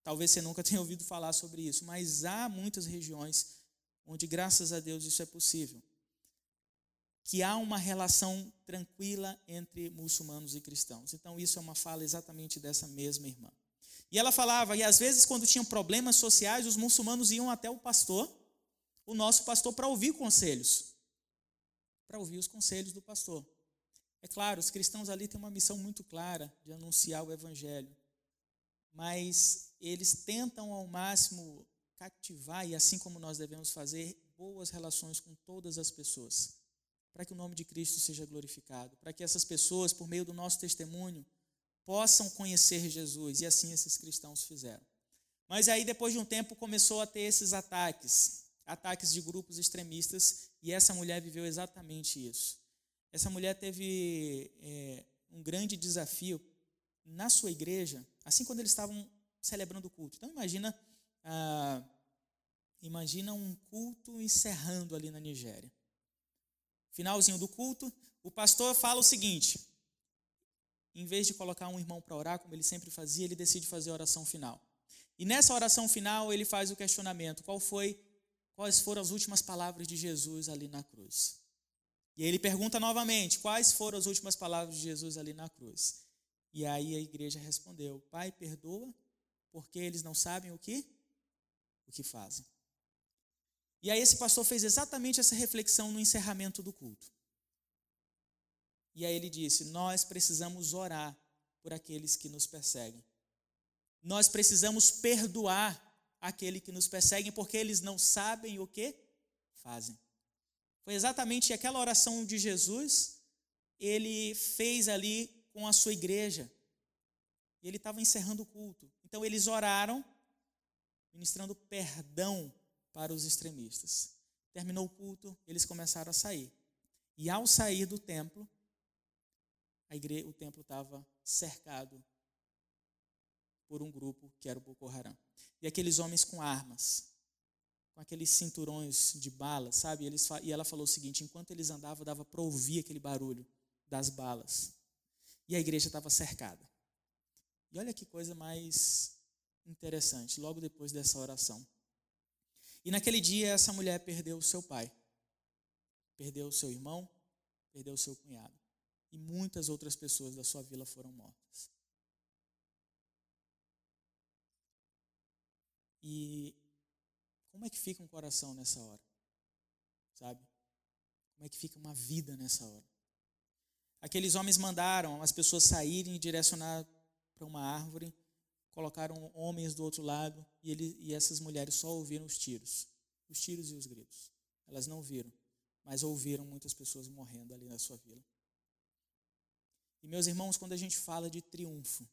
Talvez 0.03 0.31
você 0.31 0.41
nunca 0.41 0.61
tenha 0.63 0.81
ouvido 0.81 1.03
falar 1.03 1.33
sobre 1.33 1.61
isso, 1.61 1.85
mas 1.85 2.25
há 2.25 2.49
muitas 2.49 2.85
regiões 2.85 3.59
onde, 4.05 4.25
graças 4.25 4.73
a 4.73 4.79
Deus, 4.79 5.05
isso 5.05 5.21
é 5.21 5.25
possível. 5.25 5.81
Que 7.23 7.43
há 7.43 7.55
uma 7.57 7.77
relação 7.77 8.51
tranquila 8.65 9.39
entre 9.47 9.91
muçulmanos 9.91 10.55
e 10.55 10.61
cristãos. 10.61 11.13
Então, 11.13 11.39
isso 11.39 11.59
é 11.59 11.61
uma 11.61 11.75
fala 11.75 12.03
exatamente 12.03 12.59
dessa 12.59 12.87
mesma 12.87 13.27
irmã. 13.27 13.51
E 14.11 14.17
ela 14.17 14.31
falava, 14.31 14.75
e 14.75 14.81
às 14.81 14.97
vezes, 14.97 15.25
quando 15.25 15.45
tinham 15.45 15.63
problemas 15.63 16.15
sociais, 16.15 16.65
os 16.65 16.75
muçulmanos 16.75 17.31
iam 17.31 17.51
até 17.51 17.69
o 17.69 17.77
pastor, 17.77 18.27
o 19.05 19.13
nosso 19.13 19.43
pastor, 19.43 19.73
para 19.73 19.87
ouvir 19.87 20.13
conselhos. 20.13 20.88
Para 22.09 22.19
ouvir 22.19 22.39
os 22.39 22.47
conselhos 22.47 22.91
do 22.91 23.01
pastor. 23.01 23.45
É 24.21 24.27
claro, 24.27 24.59
os 24.59 24.69
cristãos 24.69 25.07
ali 25.07 25.29
têm 25.29 25.39
uma 25.39 25.49
missão 25.49 25.77
muito 25.77 26.03
clara 26.03 26.53
de 26.65 26.73
anunciar 26.73 27.23
o 27.23 27.31
evangelho 27.31 27.95
mas 28.93 29.71
eles 29.79 30.13
tentam 30.25 30.73
ao 30.73 30.87
máximo 30.87 31.65
cativar, 31.95 32.67
e 32.67 32.75
assim 32.75 32.97
como 32.97 33.19
nós 33.19 33.37
devemos 33.37 33.71
fazer, 33.71 34.17
boas 34.37 34.69
relações 34.69 35.19
com 35.19 35.35
todas 35.45 35.77
as 35.77 35.91
pessoas, 35.91 36.55
para 37.13 37.25
que 37.25 37.33
o 37.33 37.35
nome 37.35 37.55
de 37.55 37.65
Cristo 37.65 37.99
seja 37.99 38.25
glorificado, 38.25 38.95
para 38.97 39.11
que 39.11 39.23
essas 39.23 39.43
pessoas, 39.43 39.91
por 39.91 40.07
meio 40.07 40.23
do 40.23 40.33
nosso 40.33 40.59
testemunho, 40.59 41.25
possam 41.85 42.29
conhecer 42.31 42.89
Jesus, 42.89 43.41
e 43.41 43.45
assim 43.45 43.71
esses 43.71 43.97
cristãos 43.97 44.43
fizeram. 44.43 44.85
Mas 45.47 45.67
aí, 45.67 45.83
depois 45.83 46.13
de 46.13 46.19
um 46.19 46.25
tempo, 46.25 46.55
começou 46.55 47.01
a 47.01 47.07
ter 47.07 47.21
esses 47.21 47.53
ataques, 47.53 48.43
ataques 48.69 49.11
de 49.11 49.21
grupos 49.21 49.57
extremistas, 49.57 50.51
e 50.61 50.71
essa 50.71 50.93
mulher 50.93 51.21
viveu 51.21 51.45
exatamente 51.45 52.25
isso. 52.25 52.59
Essa 53.11 53.29
mulher 53.29 53.55
teve 53.55 54.51
é, 54.61 55.05
um 55.31 55.41
grande 55.41 55.75
desafio 55.75 56.39
na 57.03 57.29
sua 57.29 57.49
igreja, 57.49 58.05
assim 58.23 58.45
quando 58.45 58.59
eles 58.59 58.71
estavam 58.71 59.09
celebrando 59.41 59.87
o 59.87 59.89
culto. 59.89 60.17
Então 60.17 60.29
imagina, 60.29 60.77
ah, 61.23 61.83
imagina 62.81 63.33
um 63.33 63.55
culto 63.71 64.21
encerrando 64.21 64.95
ali 64.95 65.09
na 65.09 65.19
Nigéria. 65.19 65.71
Finalzinho 66.91 67.39
do 67.39 67.47
culto, 67.47 67.91
o 68.21 68.29
pastor 68.29 68.75
fala 68.75 68.99
o 68.99 69.03
seguinte: 69.03 69.59
em 70.93 71.05
vez 71.05 71.25
de 71.25 71.33
colocar 71.33 71.67
um 71.69 71.79
irmão 71.79 72.01
para 72.01 72.15
orar, 72.15 72.39
como 72.39 72.53
ele 72.53 72.63
sempre 72.63 72.91
fazia, 72.91 73.25
ele 73.25 73.35
decide 73.35 73.65
fazer 73.65 73.89
a 73.89 73.93
oração 73.93 74.25
final. 74.25 74.61
E 75.17 75.25
nessa 75.25 75.53
oração 75.53 75.89
final 75.89 76.31
ele 76.31 76.45
faz 76.45 76.69
o 76.69 76.75
questionamento: 76.75 77.43
qual 77.43 77.59
foi, 77.59 77.99
quais 78.59 78.81
foram 78.81 79.01
as 79.01 79.09
últimas 79.09 79.41
palavras 79.41 79.87
de 79.87 79.95
Jesus 79.95 80.49
ali 80.49 80.67
na 80.67 80.83
cruz? 80.83 81.39
E 82.17 82.25
ele 82.25 82.37
pergunta 82.37 82.77
novamente: 82.77 83.39
quais 83.39 83.71
foram 83.71 83.97
as 83.97 84.05
últimas 84.05 84.35
palavras 84.35 84.75
de 84.75 84.81
Jesus 84.81 85.17
ali 85.17 85.33
na 85.33 85.47
cruz? 85.47 86.03
E 86.51 86.65
aí 86.65 86.93
a 86.93 86.99
igreja 86.99 87.39
respondeu: 87.39 88.01
Pai, 88.11 88.33
perdoa, 88.33 88.93
porque 89.49 89.79
eles 89.79 90.03
não 90.03 90.13
sabem 90.13 90.51
o 90.51 90.59
que 90.59 90.85
o 91.87 91.91
que 91.93 92.03
fazem. 92.03 92.45
E 93.81 93.89
aí 93.89 94.01
esse 94.01 94.17
pastor 94.17 94.43
fez 94.43 94.65
exatamente 94.65 95.21
essa 95.21 95.35
reflexão 95.35 95.93
no 95.93 95.99
encerramento 95.99 96.61
do 96.61 96.73
culto. 96.73 97.09
E 98.93 99.05
aí 99.05 99.15
ele 99.15 99.29
disse: 99.29 99.69
Nós 99.69 100.03
precisamos 100.03 100.73
orar 100.73 101.17
por 101.61 101.71
aqueles 101.71 102.17
que 102.17 102.27
nos 102.27 102.45
perseguem. 102.45 103.05
Nós 104.03 104.27
precisamos 104.27 104.91
perdoar 104.91 105.88
aquele 106.19 106.59
que 106.59 106.71
nos 106.71 106.87
perseguem, 106.87 107.31
porque 107.31 107.57
eles 107.57 107.81
não 107.81 107.97
sabem 107.97 108.59
o 108.59 108.67
que 108.67 108.95
fazem. 109.53 109.97
Foi 110.83 110.93
exatamente 110.93 111.53
aquela 111.53 111.79
oração 111.79 112.25
de 112.25 112.37
Jesus, 112.37 113.21
ele 113.79 114.33
fez 114.35 114.87
ali 114.87 115.27
com 115.51 115.67
a 115.67 115.73
sua 115.73 115.93
igreja. 115.93 116.51
Ele 117.61 117.77
estava 117.77 118.01
encerrando 118.01 118.43
o 118.43 118.45
culto. 118.45 118.91
Então 119.03 119.23
eles 119.25 119.47
oraram, 119.47 120.03
ministrando 121.13 121.55
perdão 121.55 122.53
para 122.91 123.13
os 123.13 123.25
extremistas. 123.25 124.15
Terminou 124.53 124.85
o 124.85 124.89
culto, 124.89 125.37
eles 125.45 125.65
começaram 125.65 126.09
a 126.09 126.13
sair. 126.13 126.51
E 127.17 127.29
ao 127.29 127.45
sair 127.45 127.85
do 127.85 127.99
templo, 127.99 128.47
igreja, 129.91 130.27
o 130.27 130.33
templo 130.33 130.61
estava 130.61 131.05
cercado 131.23 132.03
por 133.69 133.81
um 133.81 133.89
grupo 133.89 134.29
que 134.41 134.49
era 134.49 134.59
o 134.59 134.61
Boko 134.61 134.89
Haram. 134.89 135.17
E 135.61 135.67
aqueles 135.67 135.99
homens 135.99 136.25
com 136.25 136.41
armas, 136.41 137.05
com 137.93 138.01
aqueles 138.01 138.29
cinturões 138.31 139.13
de 139.13 139.29
balas, 139.29 139.75
sabe? 139.75 140.05
Eles, 140.05 140.27
e 140.43 140.51
ela 140.51 140.65
falou 140.65 140.83
o 140.83 140.87
seguinte: 140.87 141.23
enquanto 141.23 141.51
eles 141.51 141.69
andavam, 141.69 142.03
dava 142.03 142.25
para 142.25 142.41
ouvir 142.41 142.79
aquele 142.79 142.99
barulho 142.99 143.47
das 143.87 144.09
balas 144.09 144.73
e 145.49 145.55
a 145.55 145.59
igreja 145.59 145.87
estava 145.87 146.09
cercada. 146.09 146.69
E 147.71 147.79
olha 147.79 147.93
que 147.93 148.05
coisa 148.05 148.35
mais 148.35 149.17
interessante, 149.65 150.39
logo 150.39 150.61
depois 150.61 150.91
dessa 150.91 151.17
oração. 151.17 151.65
E 152.85 152.91
naquele 152.91 153.19
dia 153.19 153.49
essa 153.49 153.73
mulher 153.73 153.99
perdeu 153.99 154.37
o 154.37 154.43
seu 154.43 154.61
pai, 154.61 154.91
perdeu 156.17 156.47
o 156.47 156.51
seu 156.51 156.71
irmão, 156.71 157.09
perdeu 157.71 157.93
o 157.93 157.97
seu 157.97 158.15
cunhado. 158.15 158.53
E 159.11 159.17
muitas 159.17 159.69
outras 159.69 159.95
pessoas 159.95 160.35
da 160.35 160.43
sua 160.43 160.61
vila 160.61 160.85
foram 160.85 161.11
mortas. 161.11 161.71
E 166.01 166.55
como 167.49 167.65
é 167.65 167.69
que 167.69 167.79
fica 167.79 168.01
um 168.01 168.07
coração 168.07 168.53
nessa 168.53 168.79
hora? 168.79 169.01
Sabe? 170.13 170.41
Como 171.35 171.45
é 171.45 171.49
que 171.49 171.57
fica 171.57 171.77
uma 171.77 171.93
vida 171.93 172.35
nessa 172.37 172.65
hora? 172.65 172.85
Aqueles 174.01 174.35
homens 174.35 174.57
mandaram 174.57 175.21
as 175.21 175.31
pessoas 175.31 175.63
saírem 175.63 176.15
e 176.15 176.19
direcionar 176.19 176.87
para 177.35 177.45
uma 177.45 177.61
árvore, 177.61 178.13
colocaram 178.71 179.31
homens 179.33 179.73
do 179.73 179.83
outro 179.83 180.03
lado 180.03 180.45
e, 180.63 180.71
ele, 180.71 180.95
e 180.99 181.13
essas 181.13 181.39
mulheres 181.39 181.75
só 181.75 181.89
ouviram 181.89 182.25
os 182.25 182.37
tiros, 182.37 182.87
os 183.27 183.39
tiros 183.39 183.71
e 183.71 183.75
os 183.75 183.85
gritos. 183.85 184.31
Elas 184.67 184.87
não 184.87 185.01
viram, 185.01 185.31
mas 185.83 186.03
ouviram 186.03 186.45
muitas 186.45 186.73
pessoas 186.73 187.07
morrendo 187.07 187.53
ali 187.53 187.67
na 187.67 187.79
sua 187.79 187.97
vila. 187.97 188.23
E 190.01 190.07
meus 190.07 190.27
irmãos, 190.27 190.55
quando 190.55 190.73
a 190.73 190.77
gente 190.77 190.97
fala 190.97 191.29
de 191.29 191.41
triunfo, 191.41 192.07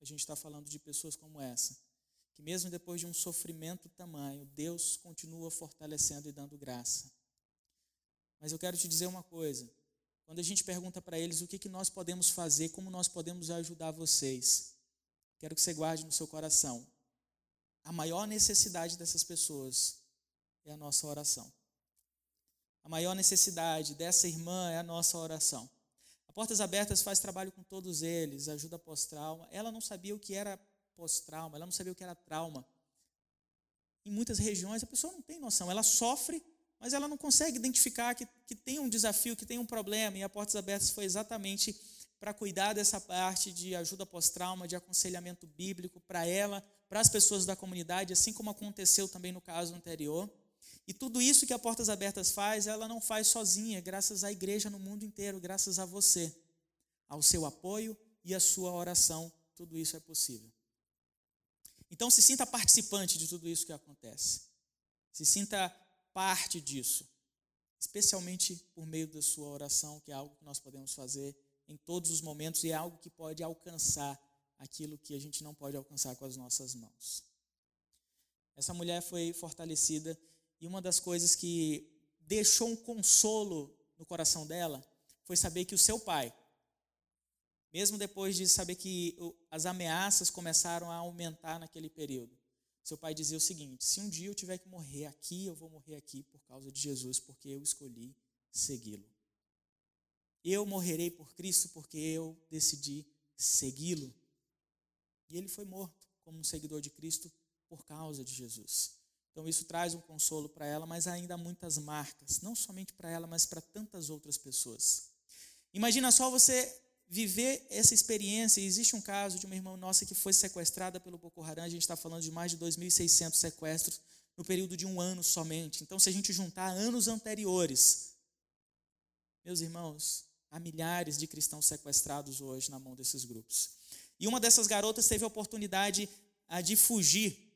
a 0.00 0.04
gente 0.04 0.20
está 0.20 0.36
falando 0.36 0.68
de 0.68 0.78
pessoas 0.78 1.16
como 1.16 1.40
essa, 1.40 1.78
que 2.34 2.42
mesmo 2.42 2.70
depois 2.70 3.00
de 3.00 3.06
um 3.06 3.12
sofrimento 3.12 3.88
tamanho, 3.90 4.44
Deus 4.54 4.96
continua 4.96 5.50
fortalecendo 5.50 6.28
e 6.28 6.32
dando 6.32 6.56
graça. 6.56 7.10
Mas 8.40 8.52
eu 8.52 8.58
quero 8.58 8.76
te 8.76 8.88
dizer 8.88 9.06
uma 9.06 9.22
coisa: 9.22 9.70
quando 10.24 10.38
a 10.38 10.42
gente 10.42 10.64
pergunta 10.64 11.00
para 11.00 11.18
eles 11.18 11.42
o 11.42 11.46
que, 11.46 11.58
que 11.58 11.68
nós 11.68 11.90
podemos 11.90 12.30
fazer, 12.30 12.70
como 12.70 12.90
nós 12.90 13.08
podemos 13.08 13.50
ajudar 13.50 13.90
vocês, 13.90 14.74
quero 15.38 15.54
que 15.54 15.60
você 15.60 15.74
guarde 15.74 16.04
no 16.04 16.12
seu 16.12 16.26
coração. 16.26 16.86
A 17.84 17.92
maior 17.92 18.26
necessidade 18.26 18.96
dessas 18.96 19.24
pessoas 19.24 19.98
é 20.64 20.72
a 20.72 20.76
nossa 20.76 21.06
oração. 21.06 21.52
A 22.84 22.88
maior 22.88 23.14
necessidade 23.14 23.94
dessa 23.94 24.26
irmã 24.26 24.70
é 24.70 24.78
a 24.78 24.82
nossa 24.82 25.16
oração. 25.18 25.68
A 26.28 26.32
Portas 26.32 26.60
Abertas 26.60 27.02
faz 27.02 27.18
trabalho 27.18 27.52
com 27.52 27.62
todos 27.62 28.02
eles, 28.02 28.48
ajuda 28.48 28.78
pós-trauma. 28.78 29.46
Ela 29.50 29.70
não 29.70 29.80
sabia 29.80 30.14
o 30.14 30.18
que 30.18 30.34
era 30.34 30.58
pós-trauma, 30.96 31.56
ela 31.56 31.66
não 31.66 31.72
sabia 31.72 31.92
o 31.92 31.96
que 31.96 32.04
era 32.04 32.14
trauma. 32.14 32.66
Em 34.04 34.10
muitas 34.10 34.38
regiões 34.38 34.82
a 34.82 34.86
pessoa 34.86 35.12
não 35.12 35.22
tem 35.22 35.38
noção, 35.38 35.70
ela 35.70 35.82
sofre, 35.82 36.42
mas 36.78 36.92
ela 36.92 37.06
não 37.06 37.16
consegue 37.16 37.56
identificar 37.56 38.14
que, 38.14 38.26
que 38.46 38.56
tem 38.56 38.80
um 38.80 38.88
desafio, 38.88 39.36
que 39.36 39.46
tem 39.46 39.58
um 39.58 39.66
problema. 39.66 40.18
E 40.18 40.22
a 40.22 40.28
Portas 40.28 40.56
Abertas 40.56 40.90
foi 40.90 41.04
exatamente 41.04 41.76
para 42.18 42.34
cuidar 42.34 42.72
dessa 42.72 43.00
parte 43.00 43.52
de 43.52 43.74
ajuda 43.74 44.06
pós-trauma, 44.06 44.68
de 44.68 44.76
aconselhamento 44.76 45.46
bíblico 45.46 46.00
para 46.00 46.26
ela, 46.26 46.60
para 46.88 47.00
as 47.00 47.08
pessoas 47.08 47.44
da 47.44 47.56
comunidade, 47.56 48.12
assim 48.12 48.32
como 48.32 48.50
aconteceu 48.50 49.08
também 49.08 49.32
no 49.32 49.40
caso 49.40 49.74
anterior. 49.74 50.30
E 50.86 50.92
tudo 50.92 51.20
isso 51.20 51.46
que 51.46 51.52
a 51.52 51.58
Portas 51.58 51.88
Abertas 51.88 52.32
faz, 52.32 52.66
ela 52.66 52.88
não 52.88 53.00
faz 53.00 53.28
sozinha, 53.28 53.80
graças 53.80 54.24
à 54.24 54.32
igreja 54.32 54.68
no 54.68 54.78
mundo 54.78 55.04
inteiro, 55.04 55.40
graças 55.40 55.78
a 55.78 55.84
você, 55.84 56.36
ao 57.08 57.22
seu 57.22 57.46
apoio 57.46 57.96
e 58.24 58.34
à 58.34 58.40
sua 58.40 58.72
oração, 58.72 59.32
tudo 59.54 59.78
isso 59.78 59.96
é 59.96 60.00
possível. 60.00 60.50
Então 61.92 62.10
se 62.10 62.22
sinta 62.22 62.46
participante 62.46 63.18
de 63.18 63.28
tudo 63.28 63.46
isso 63.46 63.66
que 63.66 63.72
acontece. 63.72 64.40
Se 65.12 65.26
sinta 65.26 65.68
parte 66.14 66.58
disso, 66.58 67.06
especialmente 67.78 68.56
por 68.74 68.86
meio 68.86 69.06
da 69.06 69.20
sua 69.20 69.48
oração, 69.48 70.00
que 70.00 70.10
é 70.10 70.14
algo 70.14 70.34
que 70.34 70.44
nós 70.44 70.58
podemos 70.58 70.94
fazer 70.94 71.36
em 71.68 71.76
todos 71.76 72.10
os 72.10 72.22
momentos 72.22 72.64
e 72.64 72.70
é 72.70 72.74
algo 72.74 72.96
que 72.96 73.10
pode 73.10 73.42
alcançar 73.42 74.18
aquilo 74.58 74.96
que 74.96 75.14
a 75.14 75.18
gente 75.18 75.44
não 75.44 75.54
pode 75.54 75.76
alcançar 75.76 76.16
com 76.16 76.24
as 76.24 76.34
nossas 76.34 76.74
mãos. 76.74 77.22
Essa 78.56 78.72
mulher 78.72 79.02
foi 79.02 79.34
fortalecida 79.34 80.18
e 80.60 80.66
uma 80.66 80.80
das 80.80 80.98
coisas 80.98 81.34
que 81.34 81.92
deixou 82.20 82.68
um 82.68 82.76
consolo 82.76 83.76
no 83.98 84.06
coração 84.06 84.46
dela 84.46 84.82
foi 85.24 85.36
saber 85.36 85.66
que 85.66 85.74
o 85.74 85.78
seu 85.78 86.00
pai, 86.00 86.32
mesmo 87.72 87.96
depois 87.96 88.36
de 88.36 88.46
saber 88.48 88.74
que 88.74 89.16
as 89.50 89.66
ameaças 89.66 90.28
começaram 90.28 90.90
a 90.90 90.96
aumentar 90.96 91.58
naquele 91.58 91.88
período, 91.88 92.36
seu 92.84 92.98
pai 92.98 93.14
dizia 93.14 93.36
o 93.36 93.40
seguinte: 93.40 93.84
se 93.84 94.00
um 94.00 94.08
dia 94.08 94.28
eu 94.28 94.34
tiver 94.34 94.58
que 94.58 94.68
morrer 94.68 95.06
aqui, 95.06 95.46
eu 95.46 95.54
vou 95.54 95.70
morrer 95.70 95.94
aqui 95.94 96.22
por 96.24 96.40
causa 96.42 96.70
de 96.70 96.80
Jesus, 96.80 97.20
porque 97.20 97.48
eu 97.48 97.62
escolhi 97.62 98.14
segui-lo. 98.50 99.08
Eu 100.44 100.66
morrerei 100.66 101.10
por 101.10 101.32
Cristo 101.34 101.68
porque 101.68 101.96
eu 101.96 102.36
decidi 102.50 103.06
segui-lo. 103.36 104.12
E 105.30 105.36
ele 105.36 105.48
foi 105.48 105.64
morto 105.64 106.08
como 106.24 106.38
um 106.38 106.44
seguidor 106.44 106.80
de 106.80 106.90
Cristo 106.90 107.32
por 107.68 107.84
causa 107.84 108.24
de 108.24 108.34
Jesus. 108.34 108.96
Então 109.30 109.48
isso 109.48 109.64
traz 109.64 109.94
um 109.94 110.00
consolo 110.00 110.48
para 110.48 110.66
ela, 110.66 110.84
mas 110.84 111.06
ainda 111.06 111.34
há 111.34 111.38
muitas 111.38 111.78
marcas, 111.78 112.40
não 112.42 112.54
somente 112.54 112.92
para 112.92 113.08
ela, 113.08 113.26
mas 113.26 113.46
para 113.46 113.62
tantas 113.62 114.10
outras 114.10 114.36
pessoas. 114.36 115.10
Imagina 115.72 116.12
só 116.12 116.28
você 116.28 116.81
viver 117.12 117.66
essa 117.68 117.92
experiência. 117.92 118.62
Existe 118.62 118.96
um 118.96 119.00
caso 119.00 119.38
de 119.38 119.44
uma 119.44 119.54
irmã 119.54 119.76
nossa 119.76 120.06
que 120.06 120.14
foi 120.14 120.32
sequestrada 120.32 120.98
pelo 120.98 121.18
Boko 121.18 121.42
Haram. 121.42 121.64
A 121.64 121.68
gente 121.68 121.82
está 121.82 121.94
falando 121.94 122.22
de 122.22 122.30
mais 122.30 122.52
de 122.52 122.56
2.600 122.56 123.34
sequestros 123.34 124.00
no 124.34 124.42
período 124.42 124.78
de 124.78 124.86
um 124.86 124.98
ano 124.98 125.22
somente. 125.22 125.82
Então, 125.82 125.98
se 125.98 126.08
a 126.08 126.12
gente 126.12 126.32
juntar 126.32 126.68
anos 126.68 127.08
anteriores, 127.08 128.14
meus 129.44 129.60
irmãos, 129.60 130.24
há 130.50 130.58
milhares 130.58 131.18
de 131.18 131.26
cristãos 131.26 131.66
sequestrados 131.66 132.40
hoje 132.40 132.70
na 132.70 132.78
mão 132.78 132.96
desses 132.96 133.26
grupos. 133.26 133.72
E 134.18 134.26
uma 134.26 134.40
dessas 134.40 134.66
garotas 134.66 135.06
teve 135.06 135.22
a 135.22 135.26
oportunidade 135.26 136.08
de 136.64 136.76
fugir 136.76 137.52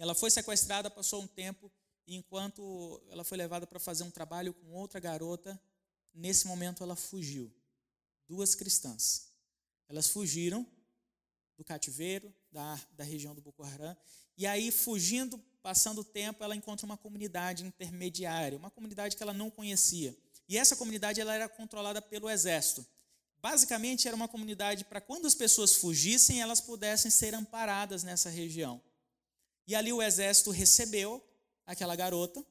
ela 0.00 0.14
foi 0.14 0.30
sequestrada, 0.30 0.90
passou 0.90 1.22
um 1.22 1.26
tempo, 1.26 1.70
e 2.06 2.16
enquanto 2.16 3.02
ela 3.10 3.22
foi 3.22 3.36
levada 3.36 3.66
para 3.66 3.78
fazer 3.78 4.02
um 4.02 4.10
trabalho 4.10 4.54
com 4.54 4.72
outra 4.72 4.98
garota, 4.98 5.60
nesse 6.14 6.46
momento 6.46 6.82
ela 6.82 6.96
fugiu. 6.96 7.52
Duas 8.30 8.54
cristãs. 8.54 9.32
Elas 9.88 10.06
fugiram 10.06 10.64
do 11.58 11.64
cativeiro, 11.64 12.32
da, 12.52 12.80
da 12.92 13.02
região 13.02 13.34
do 13.34 13.40
Boko 13.40 13.64
Haram, 13.64 13.96
e 14.36 14.46
aí, 14.46 14.70
fugindo, 14.70 15.36
passando 15.60 16.02
o 16.02 16.04
tempo, 16.04 16.44
ela 16.44 16.54
encontra 16.54 16.86
uma 16.86 16.96
comunidade 16.96 17.64
intermediária, 17.64 18.56
uma 18.56 18.70
comunidade 18.70 19.16
que 19.16 19.22
ela 19.24 19.32
não 19.32 19.50
conhecia. 19.50 20.16
E 20.48 20.56
essa 20.56 20.76
comunidade 20.76 21.20
ela 21.20 21.34
era 21.34 21.48
controlada 21.48 22.00
pelo 22.00 22.30
exército. 22.30 22.86
Basicamente, 23.42 24.06
era 24.06 24.14
uma 24.14 24.28
comunidade 24.28 24.84
para 24.84 25.00
quando 25.00 25.26
as 25.26 25.34
pessoas 25.34 25.74
fugissem, 25.74 26.40
elas 26.40 26.60
pudessem 26.60 27.10
ser 27.10 27.34
amparadas 27.34 28.04
nessa 28.04 28.30
região. 28.30 28.80
E 29.66 29.74
ali 29.74 29.92
o 29.92 30.00
exército 30.00 30.52
recebeu 30.52 31.20
aquela 31.66 31.96
garota, 31.96 32.46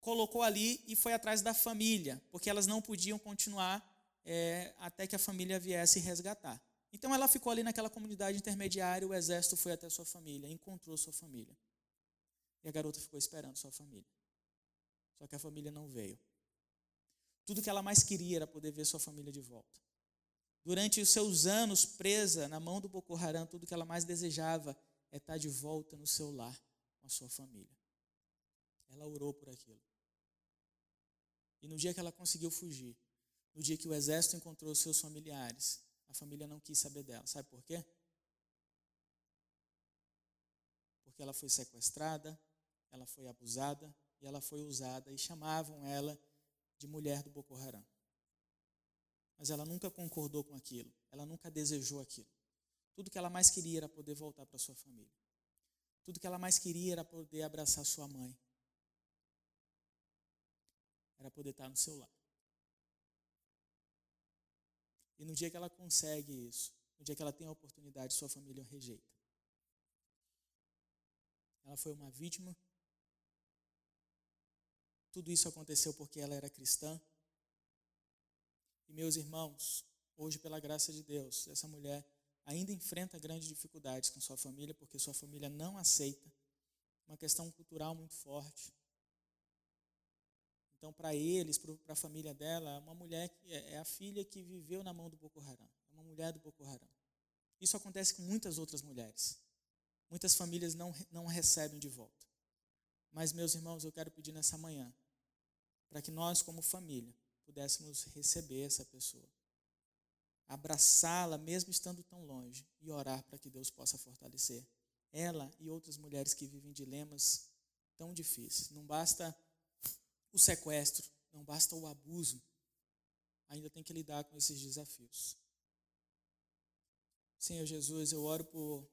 colocou 0.00 0.42
ali 0.42 0.82
e 0.88 0.96
foi 0.96 1.12
atrás 1.12 1.42
da 1.42 1.54
família, 1.54 2.20
porque 2.32 2.50
elas 2.50 2.66
não 2.66 2.82
podiam 2.82 3.20
continuar 3.20 3.91
é, 4.24 4.74
até 4.78 5.06
que 5.06 5.16
a 5.16 5.18
família 5.18 5.58
viesse 5.58 6.00
resgatar. 6.00 6.60
Então 6.92 7.14
ela 7.14 7.26
ficou 7.26 7.50
ali 7.50 7.62
naquela 7.62 7.88
comunidade 7.88 8.38
intermediária, 8.38 9.06
o 9.06 9.14
exército 9.14 9.56
foi 9.56 9.72
até 9.72 9.88
sua 9.88 10.04
família, 10.04 10.48
encontrou 10.50 10.96
sua 10.96 11.12
família. 11.12 11.56
E 12.62 12.68
a 12.68 12.72
garota 12.72 13.00
ficou 13.00 13.18
esperando 13.18 13.56
sua 13.56 13.72
família. 13.72 14.06
Só 15.18 15.26
que 15.26 15.34
a 15.34 15.38
família 15.38 15.70
não 15.70 15.88
veio. 15.88 16.18
Tudo 17.44 17.62
que 17.62 17.70
ela 17.70 17.82
mais 17.82 18.02
queria 18.02 18.36
era 18.36 18.46
poder 18.46 18.70
ver 18.70 18.84
sua 18.84 19.00
família 19.00 19.32
de 19.32 19.40
volta. 19.40 19.80
Durante 20.64 21.00
os 21.00 21.08
seus 21.08 21.46
anos 21.46 21.84
presa 21.84 22.46
na 22.46 22.60
mão 22.60 22.80
do 22.80 22.88
Boko 22.88 23.16
Haram, 23.16 23.46
tudo 23.46 23.66
que 23.66 23.74
ela 23.74 23.84
mais 23.84 24.04
desejava 24.04 24.76
é 25.10 25.16
estar 25.16 25.38
de 25.38 25.48
volta 25.48 25.96
no 25.96 26.06
seu 26.06 26.30
lar 26.30 26.56
com 27.00 27.06
a 27.06 27.10
sua 27.10 27.28
família. 27.28 27.76
Ela 28.90 29.06
orou 29.06 29.34
por 29.34 29.48
aquilo. 29.48 29.82
E 31.62 31.68
no 31.68 31.76
dia 31.76 31.92
que 31.92 31.98
ela 31.98 32.12
conseguiu 32.12 32.50
fugir, 32.50 32.96
no 33.54 33.62
dia 33.62 33.76
que 33.76 33.88
o 33.88 33.94
exército 33.94 34.36
encontrou 34.36 34.74
seus 34.74 35.00
familiares, 35.00 35.80
a 36.08 36.14
família 36.14 36.46
não 36.46 36.60
quis 36.60 36.78
saber 36.78 37.02
dela. 37.02 37.26
Sabe 37.26 37.48
por 37.48 37.62
quê? 37.62 37.84
Porque 41.04 41.22
ela 41.22 41.32
foi 41.32 41.48
sequestrada, 41.48 42.38
ela 42.90 43.06
foi 43.06 43.26
abusada 43.26 43.94
e 44.20 44.26
ela 44.26 44.40
foi 44.40 44.62
usada 44.62 45.10
e 45.12 45.18
chamavam 45.18 45.84
ela 45.86 46.18
de 46.78 46.86
mulher 46.86 47.22
do 47.22 47.30
Boko 47.30 47.54
Haram. 47.56 47.84
Mas 49.38 49.50
ela 49.50 49.64
nunca 49.64 49.90
concordou 49.90 50.44
com 50.44 50.54
aquilo, 50.54 50.92
ela 51.10 51.26
nunca 51.26 51.50
desejou 51.50 52.00
aquilo. 52.00 52.28
Tudo 52.94 53.10
que 53.10 53.18
ela 53.18 53.30
mais 53.30 53.50
queria 53.50 53.78
era 53.78 53.88
poder 53.88 54.14
voltar 54.14 54.46
para 54.46 54.58
sua 54.58 54.74
família. 54.74 55.12
Tudo 56.04 56.20
que 56.20 56.26
ela 56.26 56.38
mais 56.38 56.58
queria 56.58 56.92
era 56.92 57.04
poder 57.04 57.42
abraçar 57.42 57.84
sua 57.84 58.06
mãe. 58.08 58.36
Era 61.18 61.30
poder 61.30 61.50
estar 61.50 61.68
no 61.68 61.76
seu 61.76 61.96
lar. 61.96 62.21
E 65.22 65.24
no 65.24 65.36
dia 65.36 65.48
que 65.48 65.56
ela 65.56 65.70
consegue 65.70 66.32
isso, 66.48 66.74
no 66.98 67.04
dia 67.04 67.14
que 67.14 67.22
ela 67.22 67.32
tem 67.32 67.46
a 67.46 67.50
oportunidade, 67.52 68.12
sua 68.12 68.28
família 68.28 68.60
o 68.60 68.66
rejeita. 68.66 69.08
Ela 71.64 71.76
foi 71.76 71.92
uma 71.92 72.10
vítima. 72.10 72.56
Tudo 75.12 75.30
isso 75.30 75.48
aconteceu 75.48 75.94
porque 75.94 76.18
ela 76.18 76.34
era 76.34 76.50
cristã. 76.50 77.00
E 78.88 78.92
meus 78.92 79.14
irmãos, 79.14 79.86
hoje, 80.16 80.40
pela 80.40 80.58
graça 80.58 80.92
de 80.92 81.04
Deus, 81.04 81.46
essa 81.46 81.68
mulher 81.68 82.04
ainda 82.44 82.72
enfrenta 82.72 83.16
grandes 83.16 83.46
dificuldades 83.46 84.10
com 84.10 84.20
sua 84.20 84.36
família, 84.36 84.74
porque 84.74 84.98
sua 84.98 85.14
família 85.14 85.48
não 85.48 85.78
aceita. 85.78 86.32
Uma 87.06 87.16
questão 87.16 87.48
cultural 87.52 87.94
muito 87.94 88.14
forte. 88.16 88.74
Então, 90.82 90.92
para 90.92 91.14
eles, 91.14 91.58
para 91.58 91.92
a 91.92 91.94
família 91.94 92.34
dela, 92.34 92.80
uma 92.80 92.92
mulher 92.92 93.28
que 93.28 93.52
é, 93.52 93.74
é 93.74 93.78
a 93.78 93.84
filha 93.84 94.24
que 94.24 94.42
viveu 94.42 94.82
na 94.82 94.92
mão 94.92 95.08
do 95.08 95.16
Boko 95.16 95.38
Haram, 95.38 95.70
é 95.88 95.94
uma 95.94 96.02
mulher 96.02 96.32
do 96.32 96.40
Boko 96.40 96.64
Haram. 96.64 96.88
Isso 97.60 97.76
acontece 97.76 98.14
com 98.14 98.22
muitas 98.22 98.58
outras 98.58 98.82
mulheres. 98.82 99.38
Muitas 100.10 100.34
famílias 100.34 100.74
não, 100.74 100.92
não 101.12 101.24
recebem 101.24 101.78
de 101.78 101.88
volta. 101.88 102.26
Mas, 103.12 103.32
meus 103.32 103.54
irmãos, 103.54 103.84
eu 103.84 103.92
quero 103.92 104.10
pedir 104.10 104.32
nessa 104.32 104.58
manhã 104.58 104.92
para 105.88 106.02
que 106.02 106.10
nós, 106.10 106.42
como 106.42 106.60
família, 106.60 107.14
pudéssemos 107.44 108.02
receber 108.06 108.62
essa 108.62 108.84
pessoa 108.84 109.30
abraçá-la 110.48 111.38
mesmo 111.38 111.70
estando 111.70 112.02
tão 112.02 112.26
longe 112.26 112.66
e 112.80 112.90
orar 112.90 113.22
para 113.22 113.38
que 113.38 113.48
Deus 113.48 113.70
possa 113.70 113.96
fortalecer 113.96 114.66
ela 115.12 115.48
e 115.60 115.70
outras 115.70 115.96
mulheres 115.96 116.34
que 116.34 116.44
vivem 116.44 116.72
dilemas 116.72 117.48
tão 117.96 118.12
difíceis. 118.12 118.68
Não 118.70 118.84
basta 118.84 119.34
o 120.32 120.38
sequestro, 120.38 121.06
não 121.32 121.44
basta 121.44 121.76
o 121.76 121.86
abuso, 121.86 122.42
ainda 123.48 123.68
tem 123.70 123.82
que 123.82 123.92
lidar 123.92 124.24
com 124.24 124.36
esses 124.36 124.60
desafios. 124.60 125.36
Senhor 127.38 127.66
Jesus, 127.66 128.12
eu 128.12 128.24
oro 128.24 128.44
por 128.44 128.88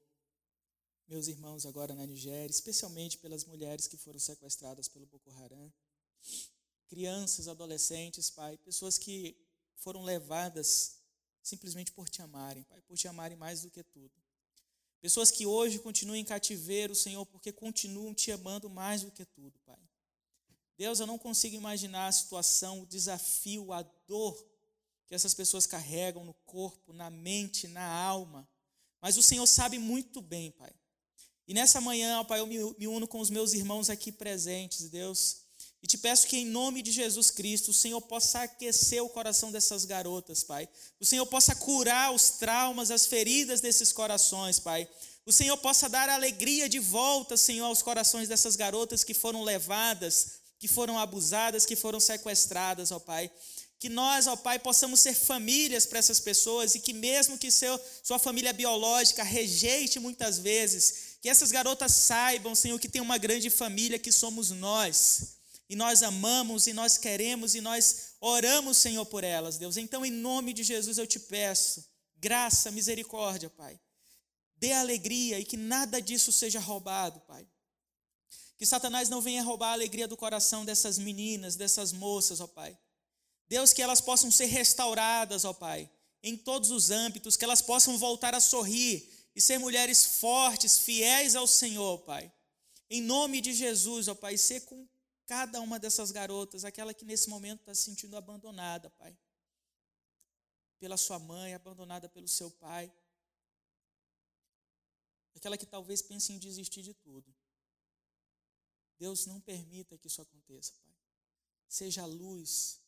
meus 1.06 1.28
irmãos 1.28 1.66
agora 1.66 1.94
na 1.94 2.06
Nigéria, 2.06 2.50
especialmente 2.50 3.18
pelas 3.18 3.44
mulheres 3.44 3.86
que 3.86 3.96
foram 3.96 4.18
sequestradas 4.18 4.88
pelo 4.88 5.06
Boko 5.06 5.30
Haram, 5.30 5.72
crianças, 6.88 7.48
adolescentes, 7.48 8.30
Pai, 8.30 8.56
pessoas 8.58 8.98
que 8.98 9.36
foram 9.76 10.02
levadas 10.02 11.00
simplesmente 11.42 11.90
por 11.92 12.08
te 12.08 12.22
amarem, 12.22 12.62
Pai, 12.64 12.80
por 12.82 12.96
te 12.96 13.08
amarem 13.08 13.36
mais 13.36 13.62
do 13.62 13.70
que 13.70 13.82
tudo. 13.82 14.12
Pessoas 15.00 15.30
que 15.30 15.46
hoje 15.46 15.78
continuam 15.78 16.16
em 16.16 16.24
cativeiro, 16.24 16.94
Senhor, 16.94 17.24
porque 17.26 17.50
continuam 17.50 18.12
te 18.12 18.30
amando 18.30 18.68
mais 18.68 19.02
do 19.02 19.10
que 19.10 19.24
tudo, 19.24 19.58
Pai. 19.60 19.89
Deus, 20.80 20.98
eu 20.98 21.06
não 21.06 21.18
consigo 21.18 21.54
imaginar 21.54 22.06
a 22.06 22.12
situação, 22.12 22.80
o 22.80 22.86
desafio, 22.86 23.70
a 23.70 23.82
dor 24.08 24.34
que 25.06 25.14
essas 25.14 25.34
pessoas 25.34 25.66
carregam 25.66 26.24
no 26.24 26.32
corpo, 26.46 26.94
na 26.94 27.10
mente, 27.10 27.68
na 27.68 27.86
alma. 27.86 28.48
Mas 28.98 29.18
o 29.18 29.22
Senhor 29.22 29.46
sabe 29.46 29.78
muito 29.78 30.22
bem, 30.22 30.50
Pai. 30.52 30.72
E 31.46 31.52
nessa 31.52 31.82
manhã, 31.82 32.24
Pai, 32.24 32.40
eu 32.40 32.46
me 32.46 32.88
uno 32.88 33.06
com 33.06 33.20
os 33.20 33.28
meus 33.28 33.52
irmãos 33.52 33.90
aqui 33.90 34.10
presentes, 34.10 34.88
Deus. 34.88 35.42
E 35.82 35.86
te 35.86 35.98
peço 35.98 36.26
que, 36.26 36.38
em 36.38 36.46
nome 36.46 36.80
de 36.80 36.92
Jesus 36.92 37.30
Cristo, 37.30 37.72
o 37.72 37.74
Senhor 37.74 38.00
possa 38.00 38.40
aquecer 38.44 39.04
o 39.04 39.10
coração 39.10 39.52
dessas 39.52 39.84
garotas, 39.84 40.42
Pai. 40.42 40.66
O 40.98 41.04
Senhor 41.04 41.26
possa 41.26 41.54
curar 41.54 42.10
os 42.10 42.30
traumas, 42.30 42.90
as 42.90 43.04
feridas 43.04 43.60
desses 43.60 43.92
corações, 43.92 44.58
Pai. 44.58 44.88
O 45.26 45.32
Senhor 45.32 45.58
possa 45.58 45.90
dar 45.90 46.08
alegria 46.08 46.70
de 46.70 46.78
volta, 46.78 47.36
Senhor, 47.36 47.66
aos 47.66 47.82
corações 47.82 48.28
dessas 48.28 48.56
garotas 48.56 49.04
que 49.04 49.12
foram 49.12 49.44
levadas, 49.44 50.39
que 50.60 50.68
foram 50.68 50.98
abusadas, 50.98 51.64
que 51.64 51.74
foram 51.74 51.98
sequestradas, 51.98 52.92
ó 52.92 52.98
Pai. 52.98 53.30
Que 53.78 53.88
nós, 53.88 54.26
ó 54.26 54.36
Pai, 54.36 54.58
possamos 54.58 55.00
ser 55.00 55.14
famílias 55.14 55.86
para 55.86 55.98
essas 55.98 56.20
pessoas 56.20 56.74
e 56.74 56.80
que, 56.80 56.92
mesmo 56.92 57.38
que 57.38 57.50
seu, 57.50 57.80
sua 58.04 58.18
família 58.18 58.52
biológica 58.52 59.22
rejeite 59.22 59.98
muitas 59.98 60.38
vezes, 60.38 61.16
que 61.22 61.30
essas 61.30 61.50
garotas 61.50 61.92
saibam, 61.92 62.54
Senhor, 62.54 62.78
que 62.78 62.90
tem 62.90 63.00
uma 63.00 63.16
grande 63.16 63.48
família 63.48 63.98
que 63.98 64.12
somos 64.12 64.50
nós. 64.50 65.38
E 65.66 65.74
nós 65.74 66.02
amamos 66.02 66.66
e 66.66 66.74
nós 66.74 66.98
queremos 66.98 67.54
e 67.54 67.62
nós 67.62 68.16
oramos, 68.20 68.76
Senhor, 68.76 69.06
por 69.06 69.24
elas, 69.24 69.56
Deus. 69.56 69.78
Então, 69.78 70.04
em 70.04 70.10
nome 70.10 70.52
de 70.52 70.62
Jesus, 70.62 70.98
eu 70.98 71.06
te 71.06 71.18
peço, 71.18 71.82
graça, 72.18 72.70
misericórdia, 72.70 73.48
Pai. 73.48 73.80
Dê 74.56 74.72
alegria 74.72 75.40
e 75.40 75.44
que 75.44 75.56
nada 75.56 76.02
disso 76.02 76.30
seja 76.30 76.60
roubado, 76.60 77.18
Pai. 77.20 77.46
Que 78.60 78.66
Satanás 78.66 79.08
não 79.08 79.22
venha 79.22 79.42
roubar 79.42 79.70
a 79.70 79.72
alegria 79.72 80.06
do 80.06 80.18
coração 80.18 80.66
dessas 80.66 80.98
meninas, 80.98 81.56
dessas 81.56 81.94
moças, 81.94 82.42
ó 82.42 82.46
Pai. 82.46 82.78
Deus, 83.48 83.72
que 83.72 83.80
elas 83.80 84.02
possam 84.02 84.30
ser 84.30 84.44
restauradas, 84.44 85.46
ó 85.46 85.54
Pai, 85.54 85.90
em 86.22 86.36
todos 86.36 86.70
os 86.70 86.90
âmbitos, 86.90 87.38
que 87.38 87.44
elas 87.46 87.62
possam 87.62 87.96
voltar 87.96 88.34
a 88.34 88.38
sorrir 88.38 89.10
e 89.34 89.40
ser 89.40 89.56
mulheres 89.56 90.18
fortes, 90.18 90.78
fiéis 90.80 91.34
ao 91.34 91.46
Senhor, 91.46 92.00
Pai. 92.00 92.30
Em 92.90 93.00
nome 93.00 93.40
de 93.40 93.54
Jesus, 93.54 94.08
ó 94.08 94.14
Pai, 94.14 94.36
ser 94.36 94.60
com 94.66 94.86
cada 95.26 95.58
uma 95.62 95.78
dessas 95.78 96.10
garotas, 96.10 96.62
aquela 96.62 96.92
que 96.92 97.06
nesse 97.06 97.30
momento 97.30 97.60
está 97.60 97.74
se 97.74 97.84
sentindo 97.84 98.14
abandonada, 98.14 98.90
Pai. 98.90 99.16
Pela 100.78 100.98
sua 100.98 101.18
mãe, 101.18 101.54
abandonada 101.54 102.10
pelo 102.10 102.28
seu 102.28 102.50
pai. 102.50 102.92
Aquela 105.34 105.56
que 105.56 105.64
talvez 105.64 106.02
pense 106.02 106.30
em 106.30 106.38
desistir 106.38 106.82
de 106.82 106.92
tudo. 106.92 107.34
Deus 109.00 109.26
não 109.26 109.40
permita 109.40 109.98
que 109.98 110.06
isso 110.06 110.22
aconteça, 110.22 110.74
Pai. 110.84 110.94
Seja 111.66 112.04
luz 112.06 112.80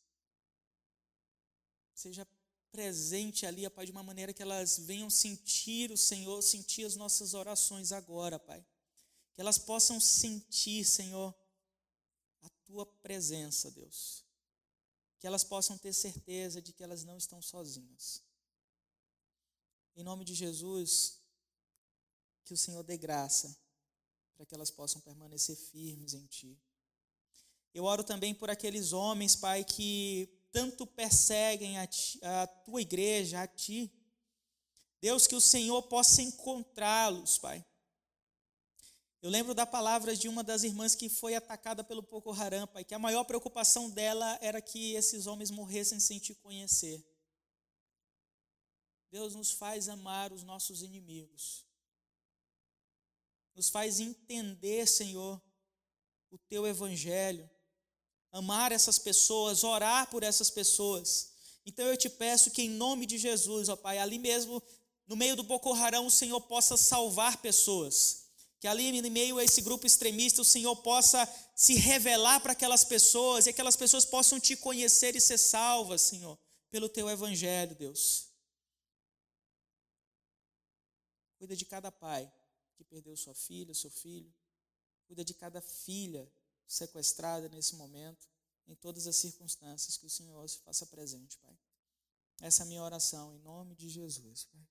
seja 2.03 2.27
presente 2.71 3.45
ali, 3.45 3.69
Pai, 3.69 3.85
de 3.85 3.91
uma 3.91 4.03
maneira 4.03 4.33
que 4.33 4.41
elas 4.41 4.79
venham 4.79 5.09
sentir 5.09 5.91
o 5.91 5.97
Senhor, 5.97 6.41
sentir 6.41 6.85
as 6.85 6.95
nossas 6.95 7.33
orações 7.33 7.91
agora, 7.91 8.39
Pai. 8.39 8.65
Que 9.33 9.41
elas 9.41 9.57
possam 9.57 9.99
sentir, 9.99 10.83
Senhor, 10.83 11.33
a 12.41 12.49
tua 12.65 12.85
presença, 12.85 13.71
Deus. 13.71 14.25
Que 15.19 15.27
elas 15.27 15.43
possam 15.43 15.77
ter 15.77 15.93
certeza 15.93 16.61
de 16.61 16.73
que 16.73 16.83
elas 16.83 17.03
não 17.03 17.17
estão 17.17 17.41
sozinhas. 17.41 18.21
Em 19.95 20.03
nome 20.03 20.25
de 20.25 20.33
Jesus, 20.33 21.21
que 22.43 22.53
o 22.53 22.57
Senhor 22.57 22.83
dê 22.83 22.97
graça 22.97 23.55
para 24.35 24.45
que 24.45 24.55
elas 24.55 24.71
possam 24.71 25.01
permanecer 25.01 25.55
firmes 25.55 26.13
em 26.13 26.25
Ti. 26.25 26.57
Eu 27.73 27.85
oro 27.85 28.03
também 28.03 28.33
por 28.35 28.49
aqueles 28.49 28.93
homens, 28.93 29.35
Pai, 29.35 29.63
que 29.63 30.29
tanto 30.51 30.85
perseguem 30.85 31.79
a, 31.79 31.87
ti, 31.87 32.19
a 32.23 32.45
tua 32.45 32.81
igreja, 32.81 33.41
a 33.41 33.47
ti. 33.47 33.91
Deus, 35.01 35.25
que 35.25 35.35
o 35.35 35.41
Senhor 35.41 35.81
possa 35.83 36.21
encontrá-los, 36.21 37.39
Pai. 37.39 37.65
Eu 39.23 39.29
lembro 39.29 39.55
da 39.55 39.65
palavra 39.65 40.15
de 40.15 40.27
uma 40.27 40.43
das 40.43 40.63
irmãs 40.63 40.93
que 40.93 41.09
foi 41.09 41.33
atacada 41.33 41.83
pelo 41.83 42.01
Boko 42.01 42.31
Haram, 42.31 42.67
Pai, 42.67 42.83
que 42.83 42.93
a 42.93 42.99
maior 42.99 43.23
preocupação 43.23 43.89
dela 43.89 44.37
era 44.41 44.61
que 44.61 44.93
esses 44.93 45.25
homens 45.25 45.49
morressem 45.49 45.99
sem 45.99 46.19
te 46.19 46.35
conhecer. 46.35 47.03
Deus 49.09 49.33
nos 49.33 49.51
faz 49.51 49.89
amar 49.89 50.31
os 50.31 50.43
nossos 50.43 50.83
inimigos. 50.83 51.65
Nos 53.55 53.69
faz 53.69 53.99
entender, 53.99 54.87
Senhor, 54.87 55.41
o 56.31 56.37
teu 56.37 56.65
evangelho 56.65 57.49
amar 58.33 58.71
essas 58.71 58.97
pessoas, 58.97 59.63
orar 59.63 60.09
por 60.09 60.23
essas 60.23 60.49
pessoas. 60.49 61.31
Então 61.65 61.85
eu 61.85 61.95
te 61.95 62.09
peço 62.09 62.49
que 62.49 62.63
em 62.63 62.69
nome 62.69 63.05
de 63.05 63.17
Jesus, 63.17 63.69
ó 63.69 63.75
Pai, 63.75 63.99
ali 63.99 64.17
mesmo 64.17 64.61
no 65.05 65.15
meio 65.15 65.35
do 65.35 65.43
Boko 65.43 65.71
Haram 65.73 66.07
o 66.07 66.11
Senhor 66.11 66.41
possa 66.41 66.75
salvar 66.75 67.37
pessoas. 67.37 68.23
Que 68.59 68.67
ali 68.67 68.85
em 68.85 69.09
meio 69.09 69.37
a 69.37 69.43
esse 69.43 69.61
grupo 69.61 69.85
extremista 69.85 70.41
o 70.41 70.45
Senhor 70.45 70.75
possa 70.77 71.29
se 71.55 71.75
revelar 71.75 72.39
para 72.39 72.53
aquelas 72.53 72.83
pessoas 72.83 73.45
e 73.45 73.51
aquelas 73.51 73.75
pessoas 73.75 74.03
possam 74.03 74.39
te 74.39 74.55
conhecer 74.55 75.15
e 75.15 75.21
ser 75.21 75.37
salvas, 75.37 76.01
Senhor, 76.01 76.39
pelo 76.71 76.89
teu 76.89 77.09
evangelho, 77.09 77.75
Deus. 77.75 78.29
Cuida 81.37 81.55
de 81.55 81.65
cada 81.65 81.91
pai 81.91 82.31
que 82.83 82.89
perdeu 82.89 83.15
sua 83.15 83.33
filha, 83.33 83.73
seu 83.73 83.89
filho. 83.89 84.33
Cuida 85.07 85.23
de 85.23 85.33
cada 85.33 85.61
filha 85.61 86.31
sequestrada 86.67 87.49
nesse 87.49 87.75
momento, 87.75 88.27
em 88.67 88.75
todas 88.75 89.07
as 89.07 89.15
circunstâncias, 89.15 89.97
que 89.97 90.05
o 90.05 90.09
Senhor 90.09 90.47
se 90.47 90.59
faça 90.59 90.85
presente, 90.85 91.37
Pai. 91.37 91.57
Essa 92.41 92.63
é 92.63 92.65
a 92.65 92.67
minha 92.67 92.83
oração, 92.83 93.33
em 93.33 93.39
nome 93.39 93.75
de 93.75 93.89
Jesus, 93.89 94.45
Pai. 94.45 94.67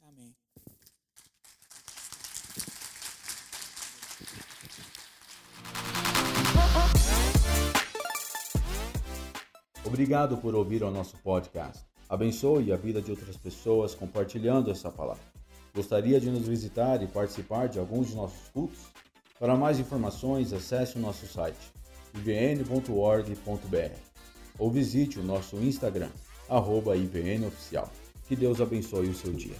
Amém. 0.00 0.36
Obrigado 9.84 10.38
por 10.38 10.54
ouvir 10.54 10.82
o 10.82 10.90
nosso 10.90 11.16
podcast. 11.18 11.84
Abençoe 12.08 12.72
a 12.72 12.76
vida 12.76 13.00
de 13.00 13.10
outras 13.10 13.36
pessoas 13.36 13.94
compartilhando 13.94 14.70
essa 14.70 14.90
palavra. 14.90 15.22
Gostaria 15.74 16.20
de 16.20 16.30
nos 16.30 16.46
visitar 16.46 17.02
e 17.02 17.06
participar 17.06 17.68
de 17.68 17.78
alguns 17.78 18.08
de 18.08 18.14
nossos 18.14 18.48
cultos? 18.52 18.80
Para 19.38 19.56
mais 19.56 19.78
informações, 19.80 20.52
acesse 20.52 20.96
o 20.96 21.00
nosso 21.00 21.26
site 21.26 21.72
ivn.org.br 22.14 23.96
ou 24.58 24.70
visite 24.70 25.18
o 25.18 25.24
nosso 25.24 25.56
Instagram, 25.56 26.10
arroba 26.48 26.94
Que 28.28 28.36
Deus 28.36 28.60
abençoe 28.60 29.08
o 29.08 29.14
seu 29.14 29.32
dia. 29.32 29.56